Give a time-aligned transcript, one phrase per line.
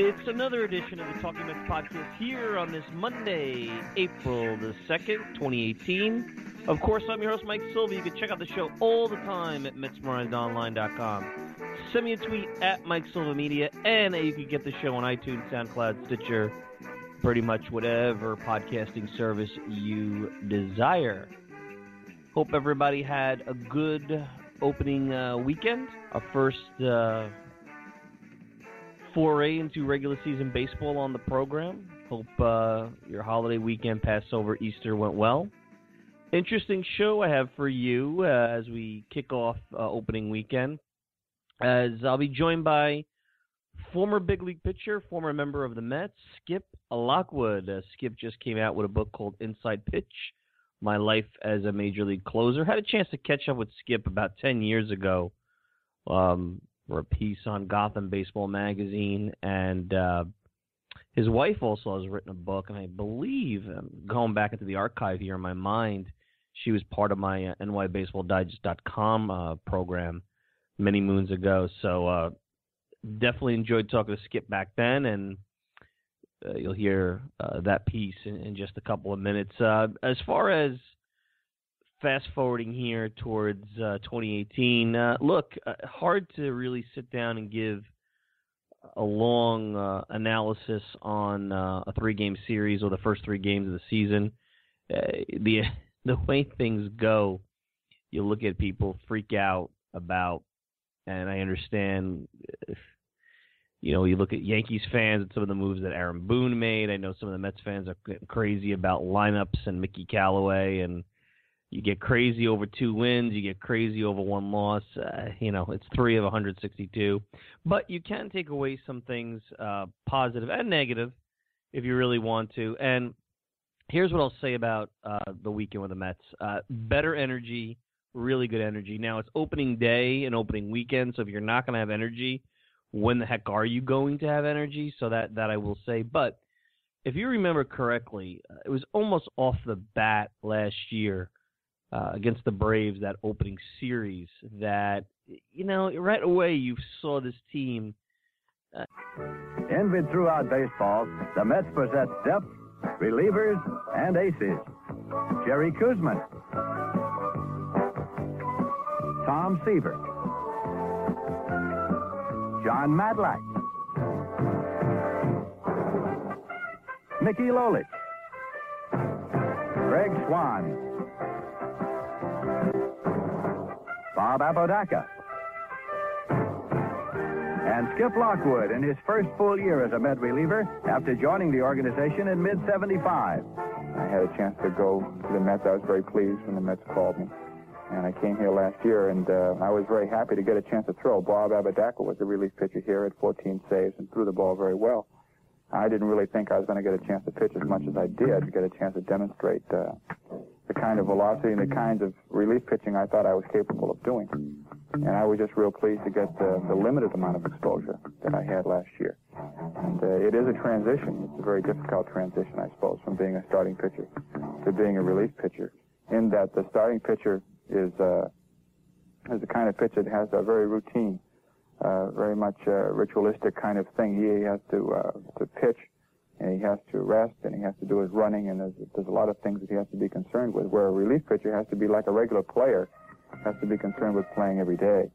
[0.00, 5.34] It's another edition of the Talking Mets podcast here on this Monday, April the 2nd,
[5.34, 6.62] 2018.
[6.68, 7.96] Of course, I'm your host, Mike Silva.
[7.96, 11.56] You can check out the show all the time at MetsMerizedOnline.com.
[11.92, 15.02] Send me a tweet at Mike Silva Media, and you can get the show on
[15.02, 16.52] iTunes, SoundCloud, Stitcher,
[17.20, 21.28] pretty much whatever podcasting service you desire.
[22.34, 24.24] Hope everybody had a good
[24.62, 25.88] opening uh, weekend.
[26.12, 27.30] Our first uh,
[29.18, 31.90] foray into regular season baseball on the program.
[32.08, 35.48] Hope uh, your holiday weekend, Passover, Easter went well.
[36.32, 40.78] Interesting show I have for you uh, as we kick off uh, opening weekend.
[41.60, 43.04] As I'll be joined by
[43.92, 47.68] former big league pitcher, former member of the Mets, Skip Lockwood.
[47.68, 50.06] Uh, Skip just came out with a book called Inside Pitch
[50.80, 52.64] My Life as a Major League Closer.
[52.64, 55.32] Had a chance to catch up with Skip about 10 years ago.
[56.06, 60.24] Um, for a piece on Gotham Baseball Magazine, and uh,
[61.12, 64.76] his wife also has written a book, and I believe, um, going back into the
[64.76, 66.06] archive here in my mind,
[66.64, 70.22] she was part of my uh, NYBaseballDigest.com uh, program
[70.78, 71.68] many moons ago.
[71.82, 72.30] So uh,
[73.18, 75.36] definitely enjoyed talking to Skip back then, and
[76.46, 79.52] uh, you'll hear uh, that piece in, in, just a couple of minutes.
[79.60, 80.72] Uh, as far as
[82.00, 87.50] fast forwarding here towards uh, 2018, uh, look, uh, hard to really sit down and
[87.50, 87.82] give
[88.96, 93.72] a long uh, analysis on uh, a three-game series or the first three games of
[93.72, 94.32] the season.
[94.92, 95.00] Uh,
[95.40, 95.62] the
[96.04, 97.40] the way things go,
[98.10, 100.42] you look at people freak out about,
[101.06, 102.28] and I understand.
[102.66, 102.78] If,
[103.80, 106.58] you know, you look at Yankees fans and some of the moves that Aaron Boone
[106.58, 106.90] made.
[106.90, 107.96] I know some of the Mets fans are
[108.26, 111.04] crazy about lineups and Mickey Callaway and
[111.70, 113.34] you get crazy over two wins.
[113.34, 114.82] You get crazy over one loss.
[114.96, 117.22] Uh, you know, it's three of 162.
[117.66, 121.12] But you can take away some things, uh, positive and negative,
[121.72, 122.74] if you really want to.
[122.80, 123.12] And
[123.88, 127.76] here's what I'll say about uh, the weekend with the Mets: uh, better energy,
[128.14, 128.96] really good energy.
[128.96, 132.42] Now it's opening day and opening weekend, so if you're not going to have energy,
[132.92, 134.94] when the heck are you going to have energy?
[134.98, 136.38] So that that I will say, but.
[137.04, 141.30] If you remember correctly, uh, it was almost off the bat last year
[141.92, 144.28] uh, against the Braves that opening series
[144.60, 145.04] that
[145.52, 147.94] you know right away you saw this team.
[148.76, 148.84] Uh,
[149.70, 151.06] Envied throughout baseball,
[151.36, 152.46] the Mets possess depth,
[153.00, 153.58] relievers,
[153.96, 154.58] and aces.
[155.46, 156.22] Jerry Koosman,
[159.24, 159.96] Tom Seaver.
[162.64, 163.38] Jon Matlack.
[167.22, 167.82] Mickey Lolich.
[169.88, 170.87] Craig Swan.
[174.18, 175.06] Bob Apodaca.
[176.28, 181.60] And Skip Lockwood in his first full year as a Met reliever after joining the
[181.60, 182.98] organization in mid 75.
[183.06, 185.62] I had a chance to go to the Mets.
[185.62, 187.26] I was very pleased when the Mets called me.
[187.92, 190.62] And I came here last year, and uh, I was very happy to get a
[190.62, 191.22] chance to throw.
[191.22, 194.74] Bob Apodaca was the relief pitcher here at 14 saves and threw the ball very
[194.74, 195.06] well.
[195.70, 197.82] I didn't really think I was going to get a chance to pitch as much
[197.86, 199.94] as I did, get a chance to demonstrate uh,
[200.68, 203.90] the kind of velocity and the kinds of relief pitching I thought I was capable
[203.90, 204.28] of doing.
[204.92, 208.34] And I was just real pleased to get the, the limited amount of exposure that
[208.34, 209.18] I had last year.
[209.36, 211.28] And uh, it is a transition.
[211.28, 214.06] It's a very difficult transition, I suppose, from being a starting pitcher
[214.64, 215.72] to being a relief pitcher,
[216.10, 218.28] in that the starting pitcher is uh,
[219.32, 221.18] is the kind of pitch that has a very routine,
[221.82, 224.16] uh, very much uh, ritualistic kind of thing.
[224.16, 225.76] He has to uh, to pitch,
[226.40, 229.08] and he has to rest, and he has to do his running, and there's there's
[229.08, 230.66] a lot of things that he has to be concerned with.
[230.66, 232.88] Where a relief pitcher has to be like a regular player,
[233.44, 235.10] has to be concerned with playing every day.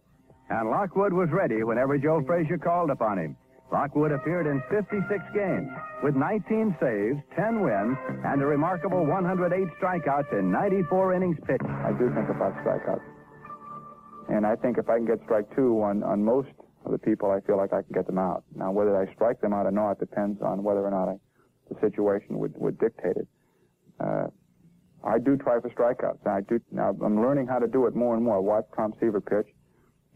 [0.50, 3.38] And Lockwood was ready whenever Joe Frazier called upon him.
[3.72, 5.02] Lockwood appeared in 56
[5.34, 5.68] games
[6.04, 11.66] with 19 saves, 10 wins, and a remarkable 108 strikeouts in 94 innings pitched.
[11.66, 13.02] I do think about strikeouts.
[14.30, 16.50] And I think if I can get strike two on, on most
[16.86, 18.44] of the people, I feel like I can get them out.
[18.56, 21.16] Now, whether I strike them out or not depends on whether or not I,
[21.70, 23.28] the situation would, would dictate it.
[24.00, 24.28] Uh,
[25.04, 26.26] I do try for strikeouts.
[26.28, 28.38] I do, now I'm learning how to do it more and more.
[28.38, 29.48] I watch Tom Seaver pitch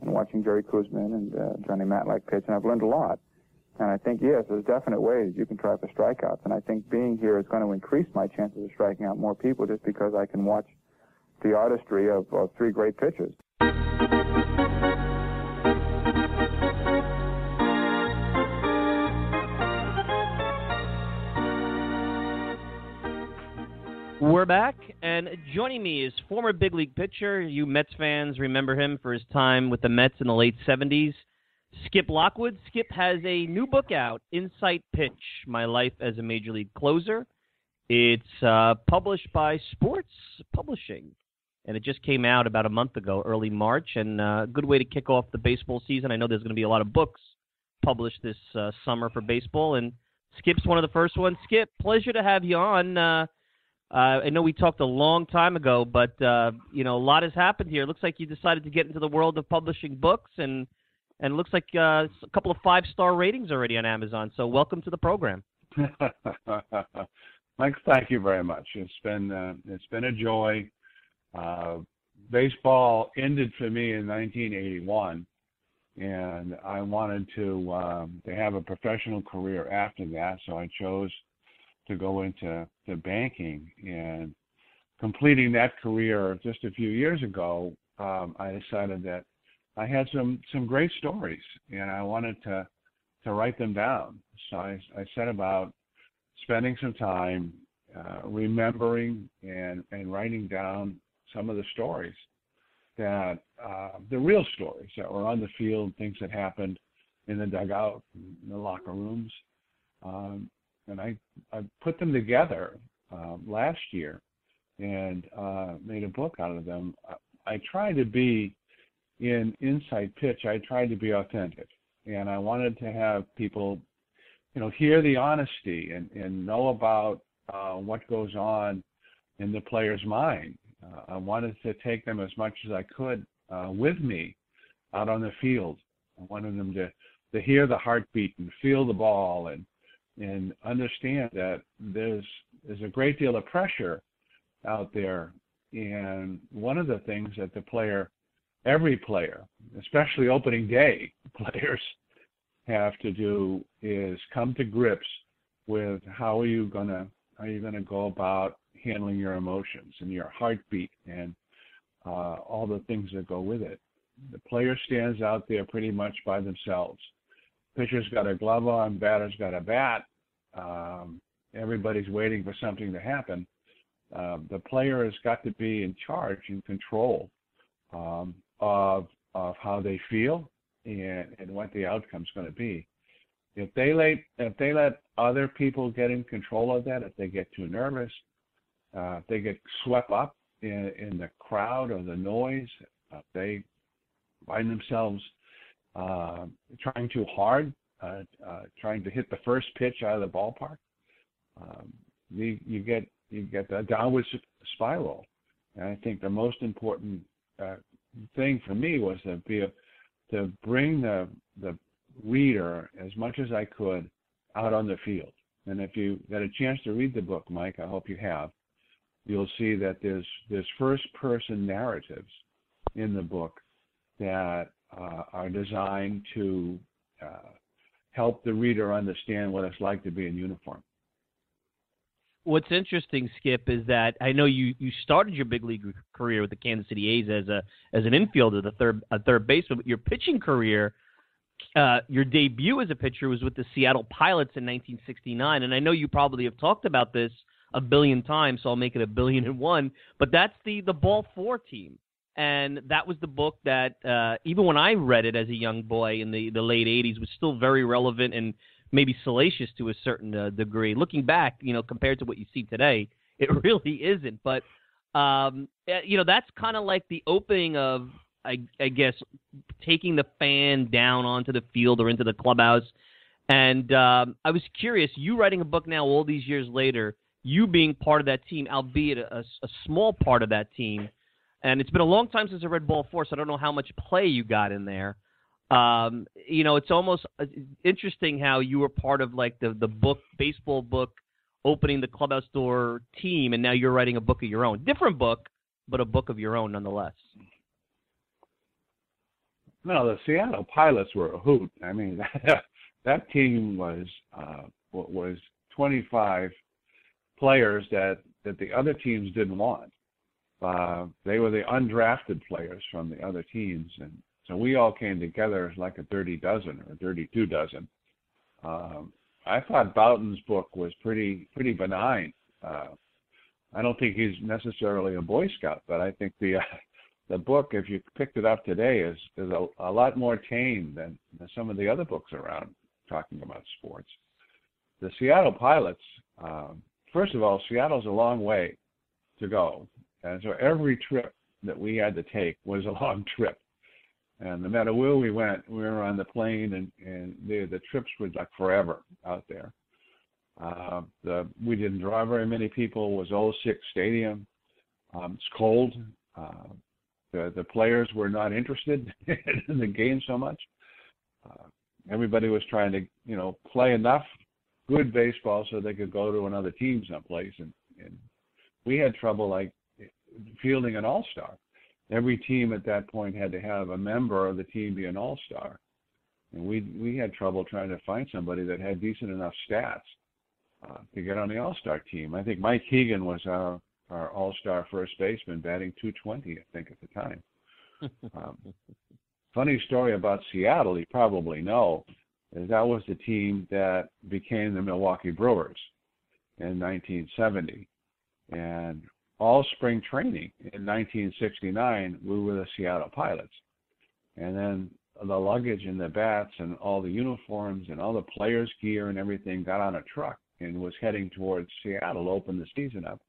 [0.01, 3.19] and watching Jerry Koosman and uh, Johnny Matlack pitch, and I've learned a lot.
[3.79, 6.39] And I think, yes, there's definite ways you can try for strikeouts.
[6.45, 9.35] And I think being here is going to increase my chances of striking out more
[9.35, 10.65] people just because I can watch
[11.43, 13.33] the artistry of, of three great pitchers.
[24.37, 27.41] We're back, and joining me is former big league pitcher.
[27.41, 31.15] You Mets fans remember him for his time with the Mets in the late 70s.
[31.87, 32.55] Skip Lockwood.
[32.67, 35.11] Skip has a new book out, Inside Pitch
[35.47, 37.25] My Life as a Major League Closer.
[37.89, 40.13] It's uh, published by Sports
[40.55, 41.09] Publishing,
[41.65, 44.65] and it just came out about a month ago, early March, and uh, a good
[44.65, 46.11] way to kick off the baseball season.
[46.11, 47.21] I know there's going to be a lot of books
[47.83, 49.93] published this uh, summer for baseball, and
[50.37, 51.37] Skip's one of the first ones.
[51.43, 53.27] Skip, pleasure to have you on.
[53.89, 57.23] Uh, I know we talked a long time ago, but uh, you know a lot
[57.23, 57.83] has happened here.
[57.83, 60.67] It looks like you decided to get into the world of publishing books, and
[61.21, 64.29] and it looks like uh, a couple of five star ratings already on Amazon.
[64.35, 65.41] So welcome to the program.
[67.59, 68.67] Mike, thank you very much.
[68.75, 70.69] It's been uh, it's been a joy.
[71.33, 71.77] Uh,
[72.29, 75.25] baseball ended for me in 1981,
[75.97, 80.39] and I wanted to um, to have a professional career after that.
[80.45, 81.11] So I chose
[81.87, 84.33] to go into to banking and
[84.99, 87.73] completing that career just a few years ago.
[87.99, 89.23] Um, I decided that
[89.77, 91.41] I had some some great stories
[91.71, 92.67] and I wanted to
[93.23, 94.19] to write them down.
[94.49, 95.73] So I, I set about
[96.43, 97.53] spending some time
[97.95, 100.97] uh, remembering and and writing down
[101.33, 102.15] some of the stories
[102.97, 106.79] that uh, the real stories that were on the field, things that happened
[107.27, 109.31] in the dugout, in the locker rooms,
[110.03, 110.49] um,
[110.87, 111.15] and I
[111.51, 112.77] I put them together
[113.11, 114.21] uh, last year
[114.79, 116.94] and uh, made a book out of them.
[117.45, 118.56] I try to be
[119.19, 120.45] in Inside Pitch.
[120.45, 121.67] I tried to be authentic,
[122.06, 123.79] and I wanted to have people,
[124.53, 127.21] you know, hear the honesty and and know about
[127.53, 128.83] uh, what goes on
[129.39, 130.57] in the player's mind.
[130.83, 134.35] Uh, I wanted to take them as much as I could uh, with me
[134.94, 135.77] out on the field.
[136.19, 136.91] I wanted them to
[137.33, 139.65] to hear the heartbeat and feel the ball and
[140.19, 142.26] and understand that there's
[142.66, 144.02] there's a great deal of pressure
[144.68, 145.31] out there.
[145.74, 148.09] And one of the things that the player
[148.66, 149.45] every player
[149.80, 151.81] especially opening day players
[152.68, 155.07] have to do is come to grips
[155.68, 157.07] with how are you going to
[157.38, 161.36] how are you to go about handling your emotions and your heartbeat and
[162.06, 163.80] uh, all the things that go with it.
[164.31, 167.00] The player stands out there pretty much by themselves
[167.77, 170.05] pitcher's got a glove on, batter's got a bat.
[170.53, 171.21] Um,
[171.55, 173.45] everybody's waiting for something to happen.
[174.15, 177.29] Uh, the player has got to be in charge, and control
[177.93, 180.49] um, of of how they feel
[180.85, 182.87] and, and what the outcome's going to be.
[183.55, 187.27] If they let if they let other people get in control of that, if they
[187.27, 188.11] get too nervous,
[188.97, 192.69] uh, they get swept up in, in the crowd or the noise.
[193.13, 193.63] Uh, they
[194.45, 195.21] find themselves
[195.97, 196.45] uh,
[196.80, 200.77] trying too hard, uh, uh, trying to hit the first pitch out of the ballpark.
[201.59, 201.92] Um,
[202.30, 204.25] you, you get you get a downward
[204.75, 205.25] spiral.
[205.75, 207.21] And I think the most important
[207.61, 207.75] uh,
[208.35, 209.71] thing for me was to be a,
[210.31, 211.27] to bring the
[211.61, 211.77] the
[212.23, 214.09] reader as much as I could
[214.56, 215.31] out on the field.
[215.66, 218.51] And if you get a chance to read the book, Mike, I hope you have,
[219.25, 222.31] you'll see that there's there's first person narratives
[222.95, 223.59] in the book
[224.19, 226.79] that uh, are designed to
[227.21, 227.49] uh,
[228.11, 230.83] help the reader understand what it's like to be in uniform.
[232.44, 236.49] What's interesting, Skip, is that I know you, you started your big league career with
[236.49, 239.79] the Kansas City A's as a as an infielder, the third a third baseman.
[239.79, 240.94] But your pitching career,
[241.75, 245.79] uh, your debut as a pitcher was with the Seattle Pilots in 1969, and I
[245.79, 247.33] know you probably have talked about this
[247.73, 249.91] a billion times, so I'll make it a billion and one.
[250.17, 251.99] But that's the the ball four team,
[252.37, 255.81] and that was the book that uh, even when I read it as a young
[255.81, 258.53] boy in the the late '80s was still very relevant and
[258.91, 260.95] maybe salacious to a certain uh, degree.
[260.95, 264.39] Looking back, you know, compared to what you see today, it really isn't.
[264.44, 264.63] But
[265.17, 268.09] um, eh, you know, that's kind of like the opening of,
[268.45, 269.13] I, I guess,
[269.85, 272.83] taking the fan down onto the field or into the clubhouse.
[273.49, 277.15] And um, I was curious, you writing a book now all these years later
[277.47, 281.07] you being part of that team, albeit a, a, small part of that team.
[281.68, 283.57] And it's been a long time since I read Ball Four, so I don't know
[283.57, 285.18] how much play you got in there.
[285.69, 287.45] Um, you know, it's almost uh,
[287.83, 291.12] interesting how you were part of like the the book, baseball book,
[291.66, 295.18] opening the clubhouse door team, and now you're writing a book of your own, different
[295.18, 295.50] book,
[295.90, 297.12] but a book of your own nonetheless.
[299.83, 301.69] No, the Seattle Pilots were a hoot.
[301.83, 302.26] I mean,
[303.04, 304.07] that, team was
[304.38, 305.36] uh, was
[305.76, 306.50] 25
[307.38, 309.92] players that that the other teams didn't want.
[310.61, 314.11] Uh, they were the undrafted players from the other teams, and
[314.47, 317.87] so we all came together like a dirty dozen or a dirty two dozen.
[318.64, 319.14] Um,
[319.45, 322.33] I thought Bouton's book was pretty pretty benign.
[322.66, 322.87] Uh,
[323.73, 326.61] I don't think he's necessarily a Boy Scout, but I think the uh,
[327.30, 330.94] the book, if you picked it up today, is is a, a lot more tame
[330.95, 332.73] than, than some of the other books around
[333.09, 334.09] talking about sports.
[335.02, 336.02] The Seattle Pilots,
[336.42, 336.81] um,
[337.14, 338.78] first of all, Seattle's a long way
[339.40, 339.87] to go,
[340.24, 341.33] and so every trip
[341.64, 343.57] that we had to take was a long trip.
[344.40, 347.81] And no matter where we went, we were on the plane, and and the the
[347.90, 349.71] trips were like forever out there.
[350.62, 353.14] Uh, the we didn't draw very many people.
[353.14, 354.45] It was old Sick's Stadium.
[355.16, 355.95] Um, it's cold.
[356.36, 356.69] Uh,
[357.33, 359.12] the the players were not interested
[359.68, 360.62] in the game so much.
[361.50, 361.64] Uh,
[362.12, 364.26] everybody was trying to you know play enough
[364.88, 367.54] good baseball so they could go to another team someplace.
[367.59, 368.18] And, and
[368.86, 369.71] we had trouble like
[370.61, 371.57] fielding an all star.
[372.11, 375.17] Every team at that point had to have a member of the team be an
[375.17, 375.79] all star.
[376.53, 380.01] And we we had trouble trying to find somebody that had decent enough stats
[380.89, 382.33] uh, to get on the all star team.
[382.33, 386.91] I think Mike Hegan was our our all star first baseman, batting 220, I think
[386.91, 387.44] at the time.
[388.35, 388.56] Um,
[389.56, 392.06] funny story about Seattle, you probably know
[392.56, 395.77] is that was the team that became the Milwaukee Brewers
[396.59, 397.87] in 1970.
[398.51, 399.01] And
[399.39, 403.53] all spring training in 1969, we were the Seattle Pilots.
[404.35, 404.89] And then
[405.25, 409.17] the luggage and the bats and all the uniforms and all the players' gear and
[409.17, 413.19] everything got on a truck and was heading towards Seattle to open the season up.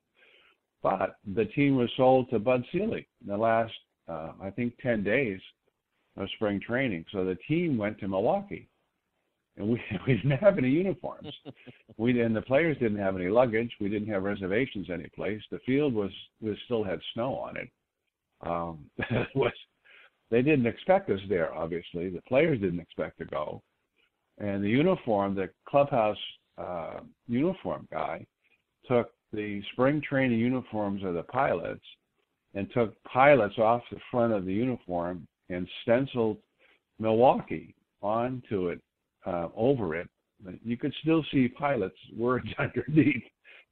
[0.83, 3.73] But the team was sold to Bud Selig in the last,
[4.09, 5.41] uh, I think, 10 days
[6.17, 7.05] of spring training.
[7.13, 8.69] So the team went to Milwaukee
[9.59, 11.29] and we we didn't have any uniforms.
[11.97, 13.71] we and the players didn't have any luggage.
[13.81, 15.43] We didn't have reservations any place.
[15.51, 16.11] The field was
[16.41, 17.69] was still had snow on it.
[18.47, 18.91] Um,
[19.35, 19.53] was
[20.31, 21.55] they didn't expect us there.
[21.55, 23.63] Obviously, the players didn't expect to go,
[24.39, 26.17] and the uniform, the clubhouse
[26.57, 28.25] uh, uniform guy,
[28.87, 31.85] took the spring training uniforms of the pilots
[32.55, 36.39] and took pilots off the front of the uniform and stenciled
[36.99, 38.81] Milwaukee onto it
[39.29, 40.09] uh, over it,
[40.45, 43.25] But you could still see pilots' words underneath.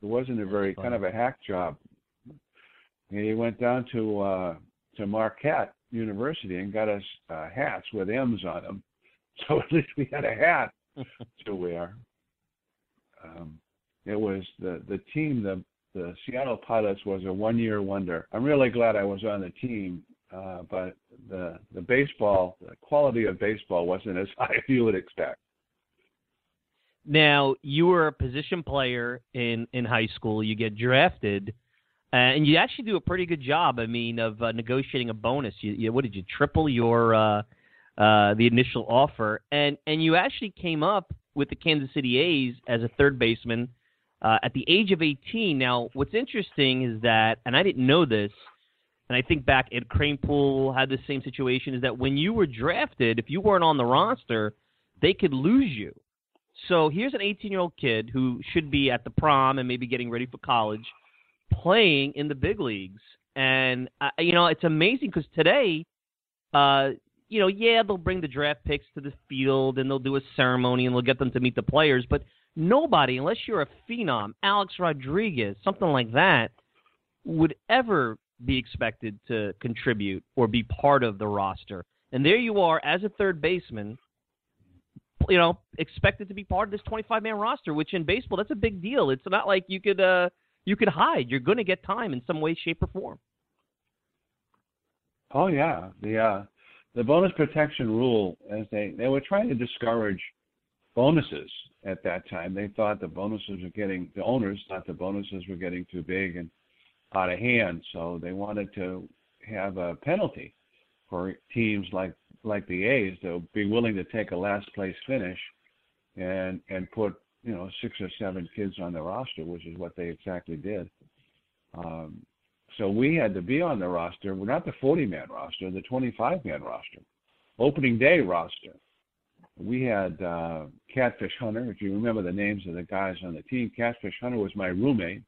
[0.02, 1.76] It wasn't a very kind of a hack job.
[3.10, 4.54] And he went down to uh,
[4.96, 8.82] to Marquette University and got us uh, hats with M's on them.
[9.46, 10.72] So at least we had a hat
[11.44, 11.94] to wear.
[13.22, 13.58] Um,
[14.06, 15.62] it was the the team the
[15.94, 18.28] the Seattle Pilots was a one year wonder.
[18.32, 20.02] I'm really glad I was on the team,
[20.34, 20.96] uh, but
[21.28, 25.38] the the baseball the quality of baseball wasn't as high as you would expect.
[27.06, 30.42] Now, you were a position player in, in high school.
[30.42, 31.54] You get drafted.
[32.12, 33.78] and you actually do a pretty good job.
[33.78, 35.54] I mean, of uh, negotiating a bonus.
[35.60, 37.42] You, you, what did you triple your uh,
[37.98, 42.54] uh, the initial offer, and and you actually came up with the Kansas City A's
[42.68, 43.68] as a third baseman
[44.22, 45.56] uh, at the age of 18.
[45.56, 48.32] Now, what's interesting is that, and I didn't know this,
[49.08, 52.46] and I think back Ed Kranepool had the same situation, is that when you were
[52.46, 54.54] drafted, if you weren't on the roster,
[55.00, 55.94] they could lose you.
[56.68, 59.86] So here's an 18 year old kid who should be at the prom and maybe
[59.86, 60.84] getting ready for college
[61.52, 63.00] playing in the big leagues.
[63.34, 65.84] And, uh, you know, it's amazing because today,
[66.54, 66.90] uh,
[67.28, 70.20] you know, yeah, they'll bring the draft picks to the field and they'll do a
[70.36, 72.06] ceremony and they'll get them to meet the players.
[72.08, 72.22] But
[72.54, 76.50] nobody, unless you're a phenom, Alex Rodriguez, something like that,
[77.24, 81.84] would ever be expected to contribute or be part of the roster.
[82.12, 83.98] And there you are as a third baseman,
[85.28, 88.50] you know, expected to be part of this 25 man roster, which in baseball that's
[88.50, 89.10] a big deal.
[89.10, 90.28] It's not like you could uh
[90.64, 91.28] you could hide.
[91.28, 93.18] You're going to get time in some way, shape, or form.
[95.32, 96.44] Oh yeah, the uh,
[96.94, 100.20] the bonus protection rule, as they they were trying to discourage
[100.94, 101.50] bonuses
[101.84, 102.54] at that time.
[102.54, 106.36] They thought the bonuses were getting the owners thought the bonuses were getting too big
[106.36, 106.50] and
[107.14, 109.08] out of hand, so they wanted to
[109.48, 110.54] have a penalty
[111.08, 112.12] for teams like
[112.46, 115.38] like the A's to be willing to take a last place finish
[116.16, 119.94] and and put you know six or seven kids on the roster, which is what
[119.96, 120.88] they exactly did.
[121.76, 122.18] Um,
[122.78, 124.34] so we had to be on the roster.
[124.34, 127.00] We're not the 40 man roster, the 25 man roster,
[127.58, 128.76] opening day roster.
[129.58, 131.70] We had uh, Catfish Hunter.
[131.70, 134.66] If you remember the names of the guys on the team, Catfish Hunter was my
[134.66, 135.22] roommate,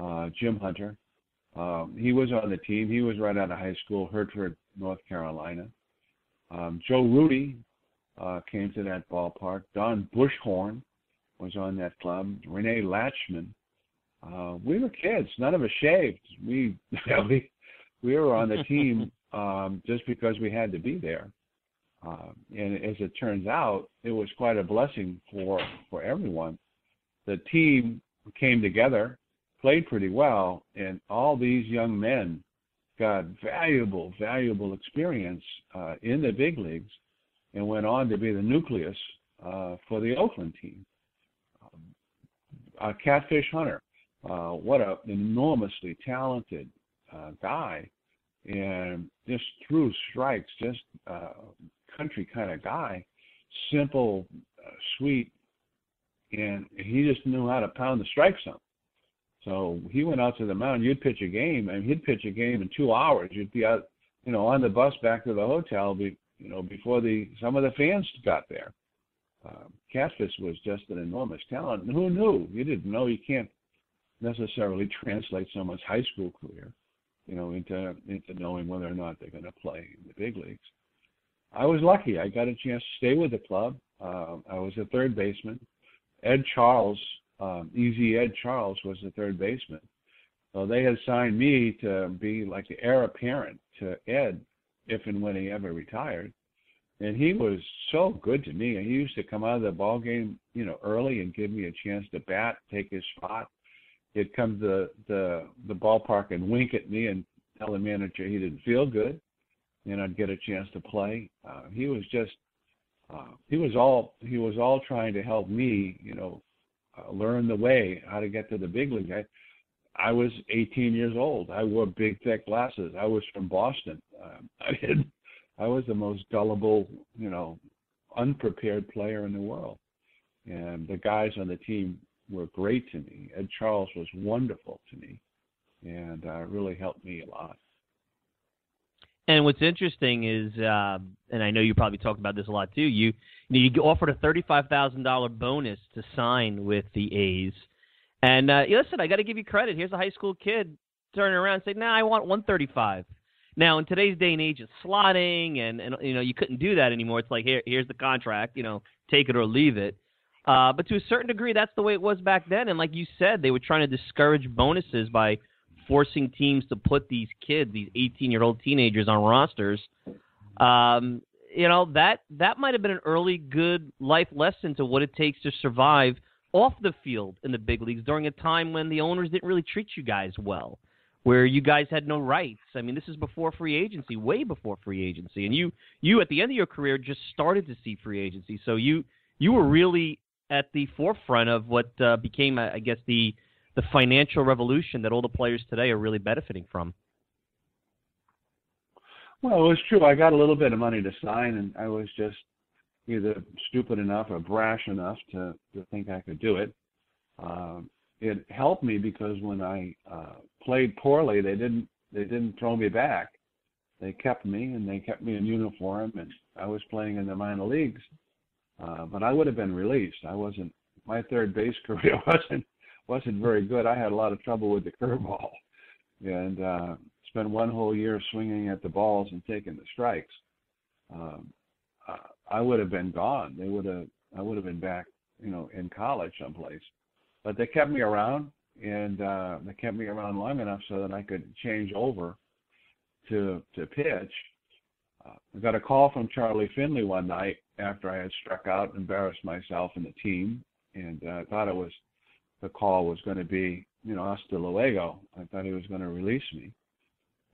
[0.00, 0.94] uh, Jim Hunter.
[1.56, 2.88] Um, he was on the team.
[2.88, 5.66] He was right out of high school, Hertford, North Carolina.
[6.50, 7.56] Um, Joe Rudi
[8.20, 9.62] uh, came to that ballpark.
[9.74, 10.82] Don Buschhorn
[11.38, 12.36] was on that club.
[12.46, 13.48] Rene Lachemann.
[14.22, 15.28] Uh, we were kids.
[15.38, 16.20] None of us shaved.
[16.46, 16.76] We
[17.28, 17.50] we
[18.02, 21.30] we were on the team um, just because we had to be there.
[22.06, 26.58] Uh, and as it turns out, it was quite a blessing for for everyone.
[27.26, 28.00] The team
[28.38, 29.18] came together,
[29.60, 32.42] played pretty well, and all these young men
[33.00, 35.42] got valuable, valuable experience
[35.74, 36.90] uh, in the big leagues,
[37.54, 38.96] and went on to be the nucleus
[39.44, 40.86] uh, for the Oakland team
[42.80, 43.82] uh, Catfish Hunter.
[44.28, 46.68] Uh, what an enormously talented
[47.14, 47.88] uh, guy,
[48.46, 51.32] and just threw strikes, just uh,
[51.96, 53.04] country kind of guy,
[53.72, 54.26] simple,
[54.64, 55.32] uh, sweet,
[56.32, 58.58] and he just knew how to pound the strike zone.
[59.44, 60.84] So he went out to the mound.
[60.84, 63.30] You'd pitch a game, and he'd pitch a game in two hours.
[63.32, 63.88] You'd be out,
[64.24, 67.56] you know, on the bus back to the hotel, be, you know, before the some
[67.56, 68.74] of the fans got there
[69.46, 71.84] uh, Catfish was just an enormous talent.
[71.84, 72.48] And who knew?
[72.52, 73.48] You didn't know you can't
[74.20, 76.72] necessarily translate someone's high school career,
[77.26, 80.36] you know, into into knowing whether or not they're going to play in the big
[80.36, 80.58] leagues.
[81.52, 82.18] I was lucky.
[82.18, 83.76] I got a chance to stay with the club.
[84.00, 85.58] Uh, I was a third baseman.
[86.22, 87.00] Ed Charles,
[87.40, 89.80] um, Easy Ed Charles, was the third baseman.
[90.52, 94.40] So they had signed me to be like the heir apparent to Ed
[94.86, 96.32] if and when he ever retired
[97.00, 97.58] and he was
[97.92, 98.76] so good to me.
[98.76, 101.50] And he used to come out of the ball game, you know, early and give
[101.50, 103.48] me a chance to bat, take his spot.
[104.14, 107.24] He'd come to the the, the ballpark and wink at me and
[107.58, 109.20] tell the manager he didn't feel good,
[109.86, 111.30] and I'd get a chance to play.
[111.48, 112.32] Uh, he was just
[113.12, 116.42] uh, he was all he was all trying to help me, you know,
[116.98, 119.12] uh, learn the way how to get to the big league.
[119.12, 119.24] I,
[119.96, 121.50] I was 18 years old.
[121.50, 122.92] I wore big thick glasses.
[122.98, 124.00] I was from Boston.
[124.22, 125.10] Um, I didn't
[125.60, 127.58] I was the most gullible, you know,
[128.16, 129.78] unprepared player in the world.
[130.46, 131.98] And the guys on the team
[132.30, 133.28] were great to me.
[133.36, 135.20] Ed Charles was wonderful to me,
[135.84, 137.58] and uh, really helped me a lot.
[139.30, 140.98] And what's interesting is, uh,
[141.30, 142.82] and I know you probably talked about this a lot too.
[142.82, 143.12] You
[143.48, 147.52] you, offered a thirty-five thousand dollar bonus to sign with the A's,
[148.24, 149.76] and uh, listen, I got to give you credit.
[149.76, 150.76] Here's a high school kid
[151.14, 153.04] turning around and saying, "Nah, I want one thirty-five.
[153.54, 156.74] Now, in today's day and age of slotting, and and you know you couldn't do
[156.74, 157.20] that anymore.
[157.20, 159.96] It's like here, here's the contract, you know, take it or leave it.
[160.44, 162.66] Uh, but to a certain degree, that's the way it was back then.
[162.66, 165.38] And like you said, they were trying to discourage bonuses by
[165.90, 169.80] forcing teams to put these kids, these 18-year-old teenagers, on rosters.
[170.58, 171.20] Um,
[171.52, 175.12] you know that that might have been an early good life lesson to what it
[175.16, 176.14] takes to survive
[176.52, 179.64] off the field in the big leagues during a time when the owners didn't really
[179.64, 180.78] treat you guys well
[181.22, 182.62] where you guys had no rights.
[182.74, 186.28] I mean, this is before free agency, way before free agency, and you you at
[186.28, 188.60] the end of your career just started to see free agency.
[188.64, 189.04] So you
[189.38, 190.18] you were really
[190.50, 193.34] at the forefront of what uh, became, I guess, the
[193.76, 196.94] the financial revolution that all the players today are really benefiting from.
[199.42, 200.04] Well, it was true.
[200.04, 202.36] I got a little bit of money to sign, and I was just
[203.08, 206.74] either stupid enough or brash enough to to think I could do it.
[207.42, 207.88] Um,
[208.20, 212.88] it helped me because when I uh, played poorly, they didn't they didn't throw me
[212.88, 213.28] back.
[214.00, 217.36] They kept me and they kept me in uniform, and I was playing in the
[217.36, 218.02] minor leagues.
[218.82, 220.24] Uh, but I would have been released.
[220.26, 220.72] I wasn't.
[221.06, 222.64] My third base career wasn't
[223.10, 223.86] wasn't very good.
[223.86, 225.50] I had a lot of trouble with the curveball,
[226.24, 226.94] and uh,
[227.28, 230.32] spent one whole year swinging at the balls and taking the strikes.
[231.12, 231.52] Um,
[232.48, 233.56] I would have been gone.
[233.58, 234.06] They would have.
[234.36, 235.06] I would have been back,
[235.42, 236.80] you know, in college someplace.
[237.42, 241.12] But they kept me around, and uh, they kept me around long enough so that
[241.12, 242.36] I could change over
[243.28, 244.32] to to pitch.
[245.26, 248.94] Uh, I got a call from Charlie Finley one night after I had struck out,
[248.94, 251.92] embarrassed myself and the team, and uh, I thought it was
[252.62, 255.20] the call was going to be, you know, hasta luego.
[255.38, 256.72] I thought he was going to release me.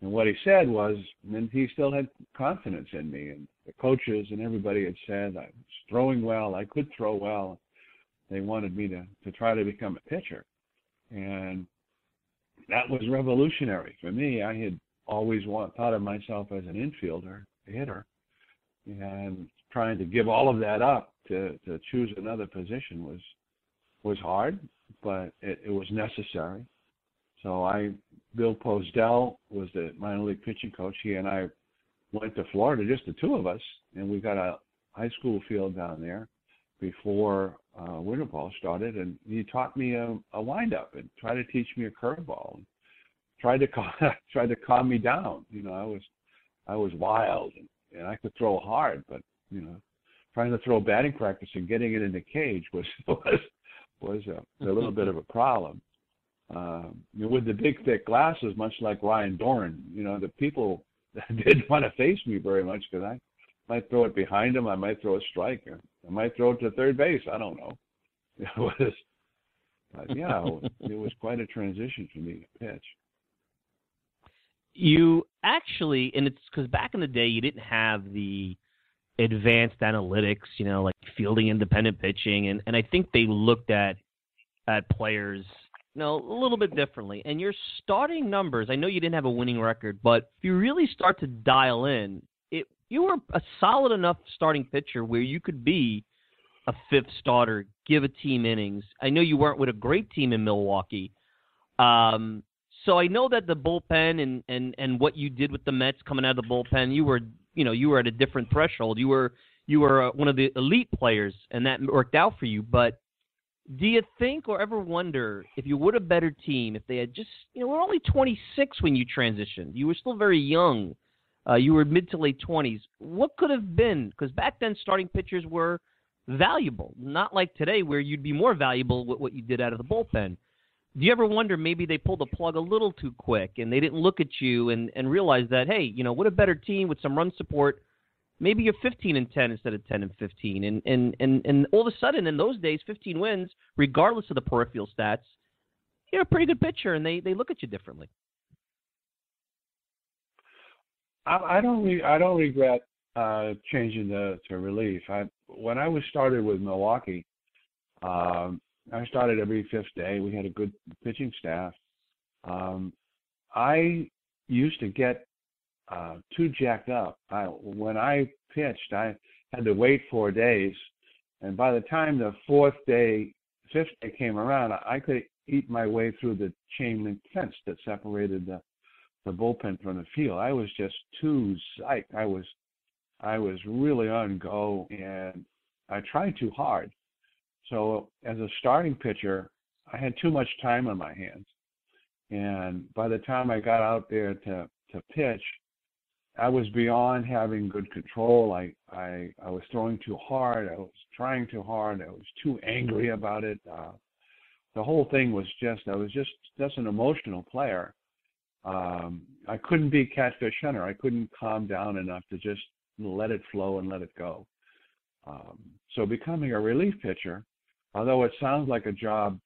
[0.03, 0.97] And what he said was,
[1.33, 5.47] and he still had confidence in me, and the coaches and everybody had said I
[5.47, 7.59] was throwing well, I could throw well.
[8.31, 10.45] They wanted me to to try to become a pitcher,
[11.11, 11.66] and
[12.69, 14.42] that was revolutionary for me.
[14.42, 18.05] I had always want, thought of myself as an infielder, a hitter,
[18.87, 23.21] and trying to give all of that up to to choose another position was
[24.03, 24.59] was hard,
[25.07, 26.66] but it, it was necessary.
[27.45, 27.92] So I,
[28.35, 30.97] Bill Posedel was the minor league pitching coach.
[31.05, 31.47] He and I
[32.12, 33.61] went to Florida, just the two of us,
[33.95, 34.59] and we got a
[34.90, 36.27] high school field down there
[36.81, 41.45] before uh, winter ball started, and he taught me a, a windup and tried to
[41.45, 42.66] teach me a curveball, and
[43.40, 43.92] tried to calm,
[44.33, 45.47] tried to calm me down.
[45.51, 46.03] You know, I was
[46.66, 49.21] I was wild and, and I could throw hard, but
[49.53, 49.77] you know,
[50.35, 53.38] trying to throw batting practice and getting it in the cage was was
[54.00, 55.80] was a, a little bit of a problem.
[56.54, 60.28] Uh, you know, with the big thick glasses, much like Ryne Duren, you know, the
[60.38, 60.85] people
[61.37, 63.18] didn't want to face me very much because I
[63.68, 66.61] might throw it behind him, I might throw a strike, or I might throw it
[66.61, 67.22] to third base.
[67.32, 67.72] I don't know.
[68.38, 68.92] It was,
[69.94, 70.44] but yeah,
[70.80, 72.85] it was quite a transition for me to pitch.
[74.74, 78.54] You actually, and it's because back in the day you didn't have the
[79.18, 83.96] advanced analytics, you know, like fielding independent pitching, and and I think they looked at
[84.68, 85.44] at players
[85.96, 87.22] you know, a little bit differently.
[87.24, 90.55] And your starting numbers, I know you didn't have a winning record, but if you
[90.55, 95.40] really start to dial in, it you were a solid enough starting pitcher where you
[95.40, 96.05] could be
[96.66, 98.85] a fifth starter, give a team innings.
[99.00, 101.12] I know you weren't with a great team in Milwaukee.
[101.79, 102.42] Um,
[102.85, 105.98] so I know that the bullpen and, and, and what you did with the Mets
[106.07, 107.20] coming out of the bullpen, you were
[107.57, 108.99] you know you were at a different threshold.
[108.99, 109.33] You were
[109.66, 112.62] you were uh, one of the elite players, and that worked out for you.
[112.62, 113.01] But
[113.79, 117.12] do you think or ever wonder if you would a better team if they had
[117.12, 120.95] just you know we're only 26 when you transitioned you were still very young
[121.49, 125.09] uh, you were mid to late 20s what could have been because back then starting
[125.09, 125.81] pitchers were
[126.29, 129.79] valuable not like today where you'd be more valuable with what you did out of
[129.79, 130.37] the bullpen
[130.98, 133.80] do you ever wonder maybe they pulled the plug a little too quick and they
[133.80, 136.88] didn't look at you and, and realize that hey you know what a better team
[136.88, 137.82] with some run support.
[138.38, 141.87] Maybe you're 15 and 10 instead of 10 and 15 and and and and all
[141.87, 145.24] of a sudden in those days 15 wins regardless of the peripheral stats
[146.12, 148.09] you're a pretty good pitcher and they they look at you differently.
[151.26, 152.82] I, I don't re- i don't regret
[153.16, 155.02] uh changing the to relief.
[155.09, 157.24] I when i was started with milwaukee
[158.02, 158.61] um
[158.92, 160.72] i started every fifth day we had a good
[161.05, 161.72] pitching staff
[162.44, 162.92] um
[163.55, 164.09] i
[164.49, 165.27] used to get
[165.88, 167.18] uh, too jacked up.
[167.31, 169.16] I, when I pitched, I
[169.53, 170.75] had to wait four days,
[171.42, 173.33] and by the time the fourth day,
[173.72, 177.77] fifth day came around, I could eat my way through the chain link fence that
[177.85, 178.61] separated the
[179.25, 180.38] the bullpen from the field.
[180.38, 182.14] I was just too psyched.
[182.16, 182.44] I was
[183.20, 185.44] I was really on go, and
[185.88, 186.92] I tried too hard.
[187.70, 189.50] So as a starting pitcher,
[189.92, 191.46] I had too much time on my hands,
[192.31, 195.42] and by the time I got out there to to pitch,
[196.38, 198.52] I was beyond having good control.
[198.52, 200.68] I, I I was throwing too hard.
[200.68, 202.02] I was trying too hard.
[202.02, 203.59] I was too angry about it.
[203.70, 203.92] Uh,
[204.74, 207.94] the whole thing was just I was just just an emotional player.
[208.64, 210.83] Um, I couldn't be catfish hunter.
[210.83, 212.61] I couldn't calm down enough to just
[212.98, 214.46] let it flow and let it go.
[215.26, 215.59] Um,
[215.94, 217.44] so becoming a relief pitcher,
[217.96, 219.40] although it sounds like a job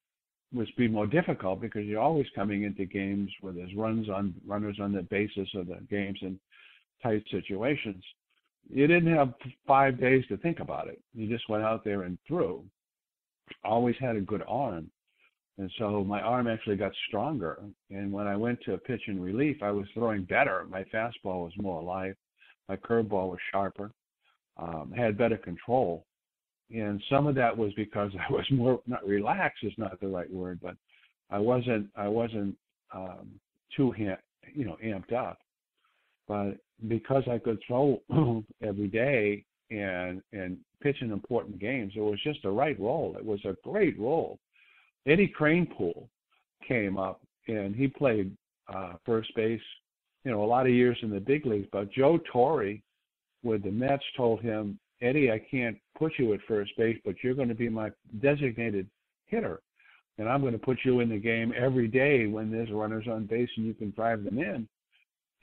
[0.52, 4.78] was be more difficult because you're always coming into games where there's runs on runners
[4.82, 6.38] on the basis of the games and
[7.00, 8.02] tight situations,
[8.68, 9.32] you didn't have
[9.66, 11.00] five days to think about it.
[11.14, 12.64] You just went out there and threw.
[13.64, 14.90] Always had a good arm.
[15.58, 17.62] and so my arm actually got stronger.
[17.90, 20.66] And when I went to pitch in relief, I was throwing better.
[20.68, 22.16] My fastball was more alive,
[22.68, 23.92] my curveball was sharper,
[24.56, 26.06] um, had better control,
[26.74, 30.32] and some of that was because I was more not relaxed is not the right
[30.32, 30.76] word, but
[31.30, 32.56] I wasn't I wasn't
[32.94, 33.28] um,
[33.76, 35.38] too you know amped up.
[36.28, 38.00] But because I could throw
[38.62, 43.14] every day and and pitch in important games, it was just the right role.
[43.18, 44.38] It was a great role.
[45.06, 46.08] Eddie Kranepool
[46.66, 48.36] came up and he played
[48.72, 49.60] uh, first base,
[50.24, 51.68] you know, a lot of years in the big leagues.
[51.72, 52.76] But Joe Torre
[53.42, 57.34] with the Mets told him, Eddie, I can't put you at first base, but you're
[57.34, 58.88] going to be my designated
[59.26, 59.60] hitter.
[60.18, 63.24] And I'm going to put you in the game every day when there's runners on
[63.24, 64.68] base and you can drive them in.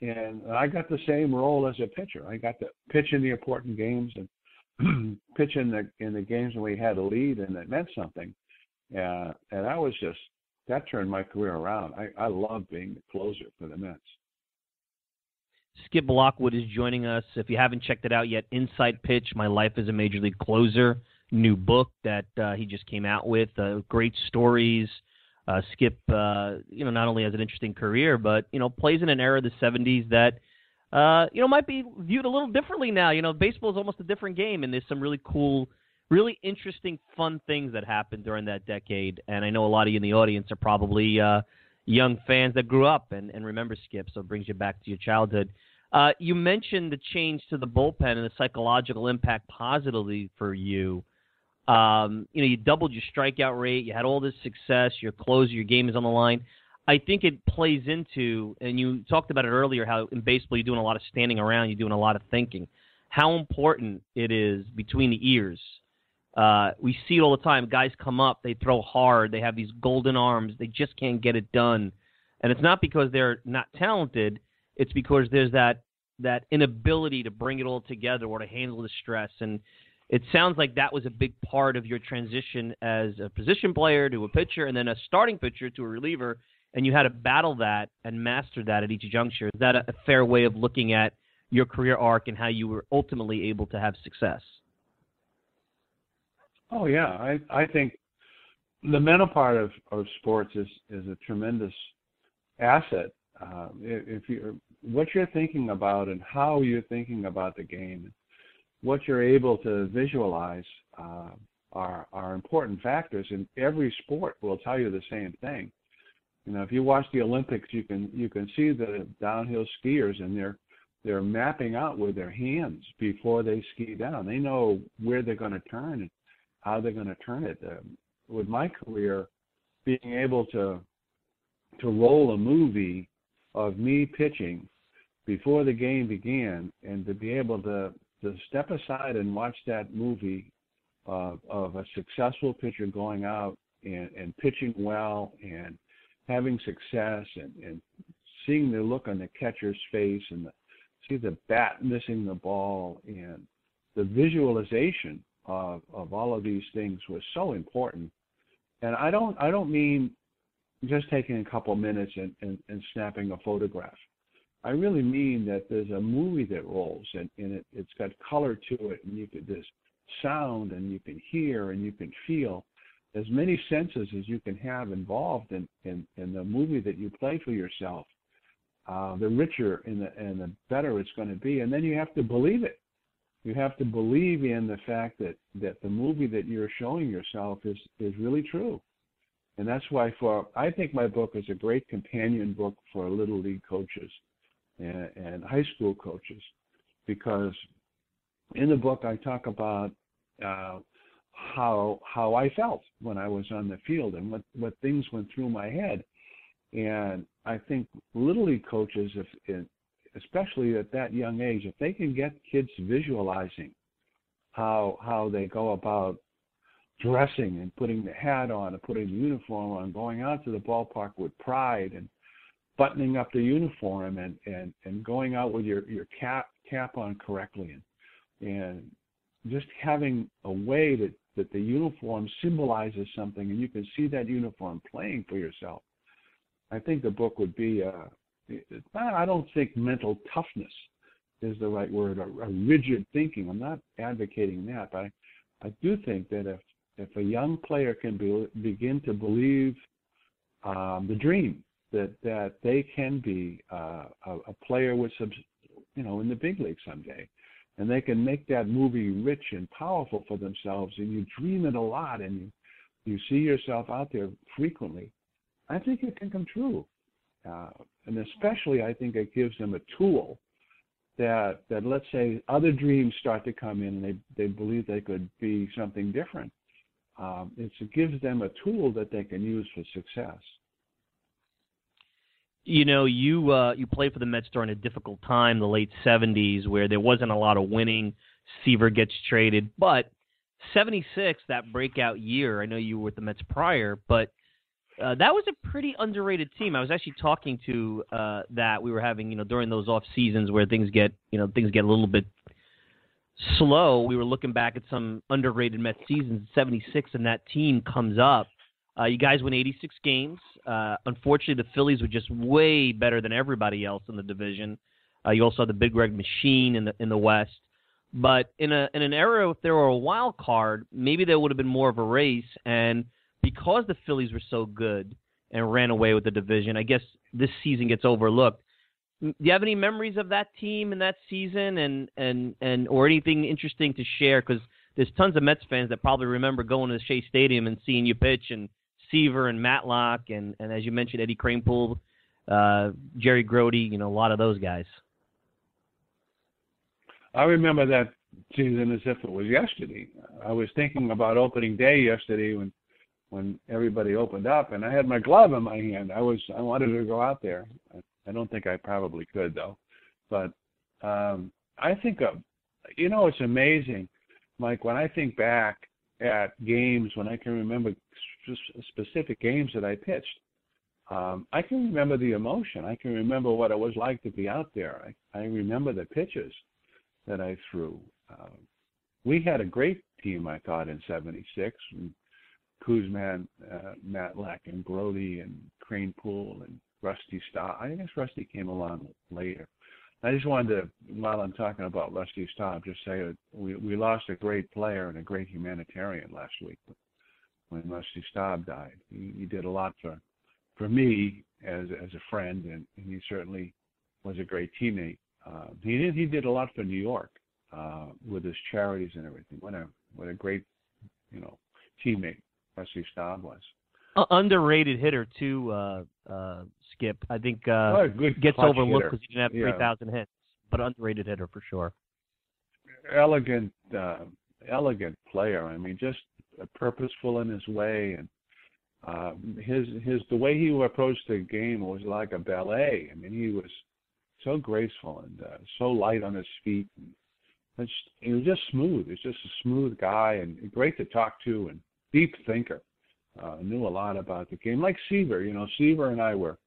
[0.00, 2.24] And I got the same role as a pitcher.
[2.28, 6.54] I got to pitch in the important games and pitch in the in the games
[6.54, 8.32] when we had a lead and it meant something.
[8.90, 10.18] Yeah, and I was just
[10.68, 11.94] that turned my career around.
[11.94, 13.98] I I love being the closer for the Mets.
[15.86, 17.24] Skip Lockwood is joining us.
[17.36, 20.38] If you haven't checked it out yet, Inside Pitch: My Life as a Major League
[20.38, 20.98] Closer,
[21.30, 23.48] new book that uh, he just came out with.
[23.58, 24.88] Uh, great stories.
[25.46, 29.00] Uh, Skip, uh, you know, not only has an interesting career, but you know, plays
[29.02, 30.38] in an era of the '70s that,
[30.96, 33.10] uh, you know, might be viewed a little differently now.
[33.10, 35.68] You know, baseball is almost a different game, and there's some really cool,
[36.10, 39.22] really interesting, fun things that happened during that decade.
[39.26, 41.40] And I know a lot of you in the audience are probably uh,
[41.88, 44.90] young fans that grew up and, and remember Skip, so it brings you back to
[44.90, 45.48] your childhood.
[45.92, 51.02] Uh, you mentioned the change to the bullpen and the psychological impact positively for you.
[51.66, 53.86] Um, you know, you doubled your strikeout rate.
[53.86, 54.92] You had all this success.
[55.00, 56.44] Your closer, your game is on the line.
[56.86, 60.64] I think it plays into, and you talked about it earlier, how in baseball you're
[60.64, 62.66] doing a lot of standing around, you're doing a lot of thinking.
[63.08, 65.60] How important it is between the ears.
[66.36, 67.68] Uh, we see it all the time.
[67.68, 71.34] Guys come up, they throw hard, they have these golden arms, they just can't get
[71.34, 71.90] it done.
[72.42, 74.38] And it's not because they're not talented
[74.78, 75.82] it's because there's that
[76.20, 79.30] that inability to bring it all together or to handle the stress.
[79.40, 79.60] And
[80.08, 84.08] it sounds like that was a big part of your transition as a position player
[84.10, 86.38] to a pitcher and then a starting pitcher to a reliever.
[86.74, 89.48] And you had to battle that and master that at each juncture.
[89.54, 91.12] Is that a, a fair way of looking at
[91.50, 94.42] your career arc and how you were ultimately able to have success?
[96.70, 97.94] Oh yeah, I I think
[98.82, 101.72] the mental part of, of sports is is a tremendous
[102.60, 103.10] asset.
[103.40, 108.12] Uh, if you what you're thinking about and how you're thinking about the game,
[108.82, 110.64] what you're able to visualize
[110.98, 111.30] uh,
[111.72, 113.26] are are important factors.
[113.30, 115.70] And every sport will tell you the same thing.
[116.46, 120.22] You know, if you watch the Olympics, you can you can see the downhill skiers
[120.22, 120.58] and they're
[121.04, 124.26] they're mapping out with their hands before they ski down.
[124.26, 126.10] They know where they're going to turn
[126.60, 127.58] how they're going to turn it.
[127.64, 127.76] Uh,
[128.28, 129.26] with my career,
[129.84, 130.80] being able to
[131.80, 133.08] to roll a movie
[133.54, 134.68] of me pitching
[135.26, 137.92] before the game began, and to be able to
[138.22, 140.50] to step aside and watch that movie
[141.06, 145.78] of, of a successful pitcher going out and, and pitching well and
[146.28, 147.80] having success and, and
[148.44, 150.50] seeing the look on the catcher's face and the,
[151.08, 153.40] see the bat missing the ball and
[153.96, 158.10] the visualization of, all of these things was so important.
[158.82, 160.10] And I don't I don't mean
[160.84, 163.96] just taking a couple minutes and, and, and snapping a photograph.
[164.62, 168.54] I really mean that there's a movie that rolls and, and it, it's got color
[168.54, 169.66] to it and you can there's
[170.22, 172.64] sound and you can hear and you can feel
[173.14, 177.10] as many senses as you can have involved in, in, in the movie that you
[177.10, 178.06] play for yourself.
[178.86, 181.60] Uh, the richer and the and the better it's going to be.
[181.60, 182.78] And then you have to believe it.
[183.44, 187.58] You have to believe in the fact that, that the movie that you're showing yourself
[187.64, 188.80] is, is really true.
[189.58, 193.40] And that's why for I think my book is a great companion book for little
[193.40, 194.10] league coaches
[194.78, 196.40] and, and high school coaches
[197.06, 197.52] because
[198.54, 199.90] in the book I talk about
[200.44, 200.78] uh,
[201.32, 205.28] how how I felt when I was on the field and what what things went
[205.34, 206.04] through my head.
[206.72, 209.26] And I think little league coaches, if
[210.18, 213.72] especially at that young age, if they can get kids visualizing
[214.52, 216.16] how how they go about
[217.00, 220.58] dressing and putting the hat on and putting the uniform on, going out to the
[220.58, 222.08] ballpark with pride and
[222.76, 227.14] buttoning up the uniform and, and, and going out with your, your cap cap on
[227.16, 227.82] correctly and
[228.40, 228.88] and
[229.48, 234.28] just having a way that, that the uniform symbolizes something and you can see that
[234.28, 235.82] uniform playing for yourself.
[236.70, 238.04] I think the book would be uh
[238.94, 240.72] I don't think mental toughness
[241.42, 243.48] is the right word, or, or rigid thinking.
[243.48, 245.10] I'm not advocating that, but I,
[245.62, 246.60] I do think that if
[246.96, 249.76] if a young player can be, begin to believe
[250.64, 255.30] um, the dream that that they can be uh, a, a player with some,
[255.94, 257.28] you know, in the big league someday,
[257.78, 260.92] and they can make that movie rich and powerful for themselves.
[260.98, 262.52] And you dream it a lot, and you
[263.04, 265.10] you see yourself out there frequently.
[265.70, 266.84] I think it can come true,
[267.48, 267.70] uh,
[268.08, 270.40] and especially I think it gives them a tool
[271.18, 275.00] that that let's say other dreams start to come in and they they believe they
[275.00, 276.50] could be something different.
[277.18, 280.38] Um, it gives them a tool that they can use for success.
[282.64, 285.90] You know, you uh, you played for the Mets during a difficult time, the late
[286.04, 288.14] '70s, where there wasn't a lot of winning.
[288.64, 290.10] Seaver gets traded, but
[290.72, 292.62] '76, that breakout year.
[292.62, 294.32] I know you were with the Mets prior, but
[295.02, 296.74] uh, that was a pretty underrated team.
[296.74, 300.02] I was actually talking to uh, that we were having, you know, during those off
[300.14, 302.24] seasons where things get, you know, things get a little bit
[303.58, 304.02] slow.
[304.02, 306.48] We were looking back at some underrated Mets seasons.
[306.54, 308.48] '76, and that team comes up.
[308.98, 310.38] Uh, you guys win 86 games.
[310.66, 314.76] Uh, unfortunately, the Phillies were just way better than everybody else in the division.
[315.24, 317.52] Uh, you also had the Big Red Machine in the in the West.
[318.12, 321.50] But in a in an era if there were a wild card, maybe there would
[321.50, 322.44] have been more of a race.
[322.64, 323.04] And
[323.42, 325.14] because the Phillies were so good
[325.50, 327.00] and ran away with the division, I guess
[327.32, 328.62] this season gets overlooked.
[329.20, 333.04] Do you have any memories of that team and that season, and and and or
[333.06, 334.40] anything interesting to share?
[334.40, 334.62] Because
[334.94, 338.14] there's tons of Mets fans that probably remember going to Shea Stadium and seeing you
[338.14, 338.68] pitch, and
[339.10, 341.98] Seaver and Matlack, and and as you mentioned, Eddie Kranepool,
[342.46, 344.84] uh, Jerry Grote, You know, a lot of those guys.
[347.34, 348.12] I remember that
[348.56, 350.08] season as if it was yesterday.
[350.44, 352.72] I was thinking about opening day yesterday when
[353.30, 356.10] when everybody opened up, and I had my glove in my hand.
[356.12, 357.66] I was I wanted to go out there.
[358.26, 359.76] I don't think I probably could though,
[360.30, 360.52] but
[361.02, 362.38] um, I think of
[362.96, 364.08] you know it's amazing,
[364.58, 364.84] Mike.
[364.84, 365.76] When I think back
[366.20, 367.94] at games, when I can remember
[368.88, 370.26] specific games that I pitched,
[371.10, 372.84] um, I can remember the emotion.
[372.84, 375.14] I can remember what it was like to be out there.
[375.34, 376.52] I, I remember the pitches
[377.26, 378.00] that I threw.
[378.30, 378.48] Uh,
[379.24, 381.76] we had a great team, I thought, in '76.
[382.88, 387.76] Koosman, uh, Matlack, and Grote, and Kranepool, and Rusty Staub.
[387.80, 389.68] I guess Rusty came along later.
[390.22, 393.94] I just wanted to, while I'm talking about Rusty Staub, just say that we we
[393.94, 396.78] lost a great player and a great humanitarian last week
[397.68, 398.96] when Rusty Staub died.
[399.10, 400.18] He, he did a lot for
[400.76, 403.74] for me as as a friend, and, and he certainly
[404.24, 405.18] was a great teammate.
[405.46, 407.30] Uh, he did he did a lot for New York
[407.72, 409.58] uh, with his charities and everything.
[409.60, 410.64] What a what a great
[411.30, 411.58] you know
[412.04, 412.40] teammate
[412.78, 413.60] Rusty Staub was.
[414.16, 416.62] Uh, underrated hitter too, uh, uh,
[416.92, 417.16] Skip.
[417.30, 418.06] I think uh,
[418.40, 420.20] gets overlooked because he didn't have three thousand yeah.
[420.20, 420.30] hits,
[420.70, 421.92] but underrated hitter for sure.
[423.14, 424.18] Elegant, uh,
[424.70, 425.66] elegant player.
[425.66, 426.18] I mean, just
[426.74, 428.28] purposeful in his way, and
[429.06, 433.10] uh, his his the way he approached the game was like a ballet.
[433.12, 433.70] I mean, he was
[434.42, 436.86] so graceful and uh, so light on his feet.
[436.96, 439.08] And just, he was just smooth.
[439.08, 441.80] He's just a smooth guy and great to talk to and
[442.12, 442.82] deep thinker.
[443.42, 445.44] Uh, knew a lot about the game, like Seaver.
[445.44, 446.58] You know, Seaver and I were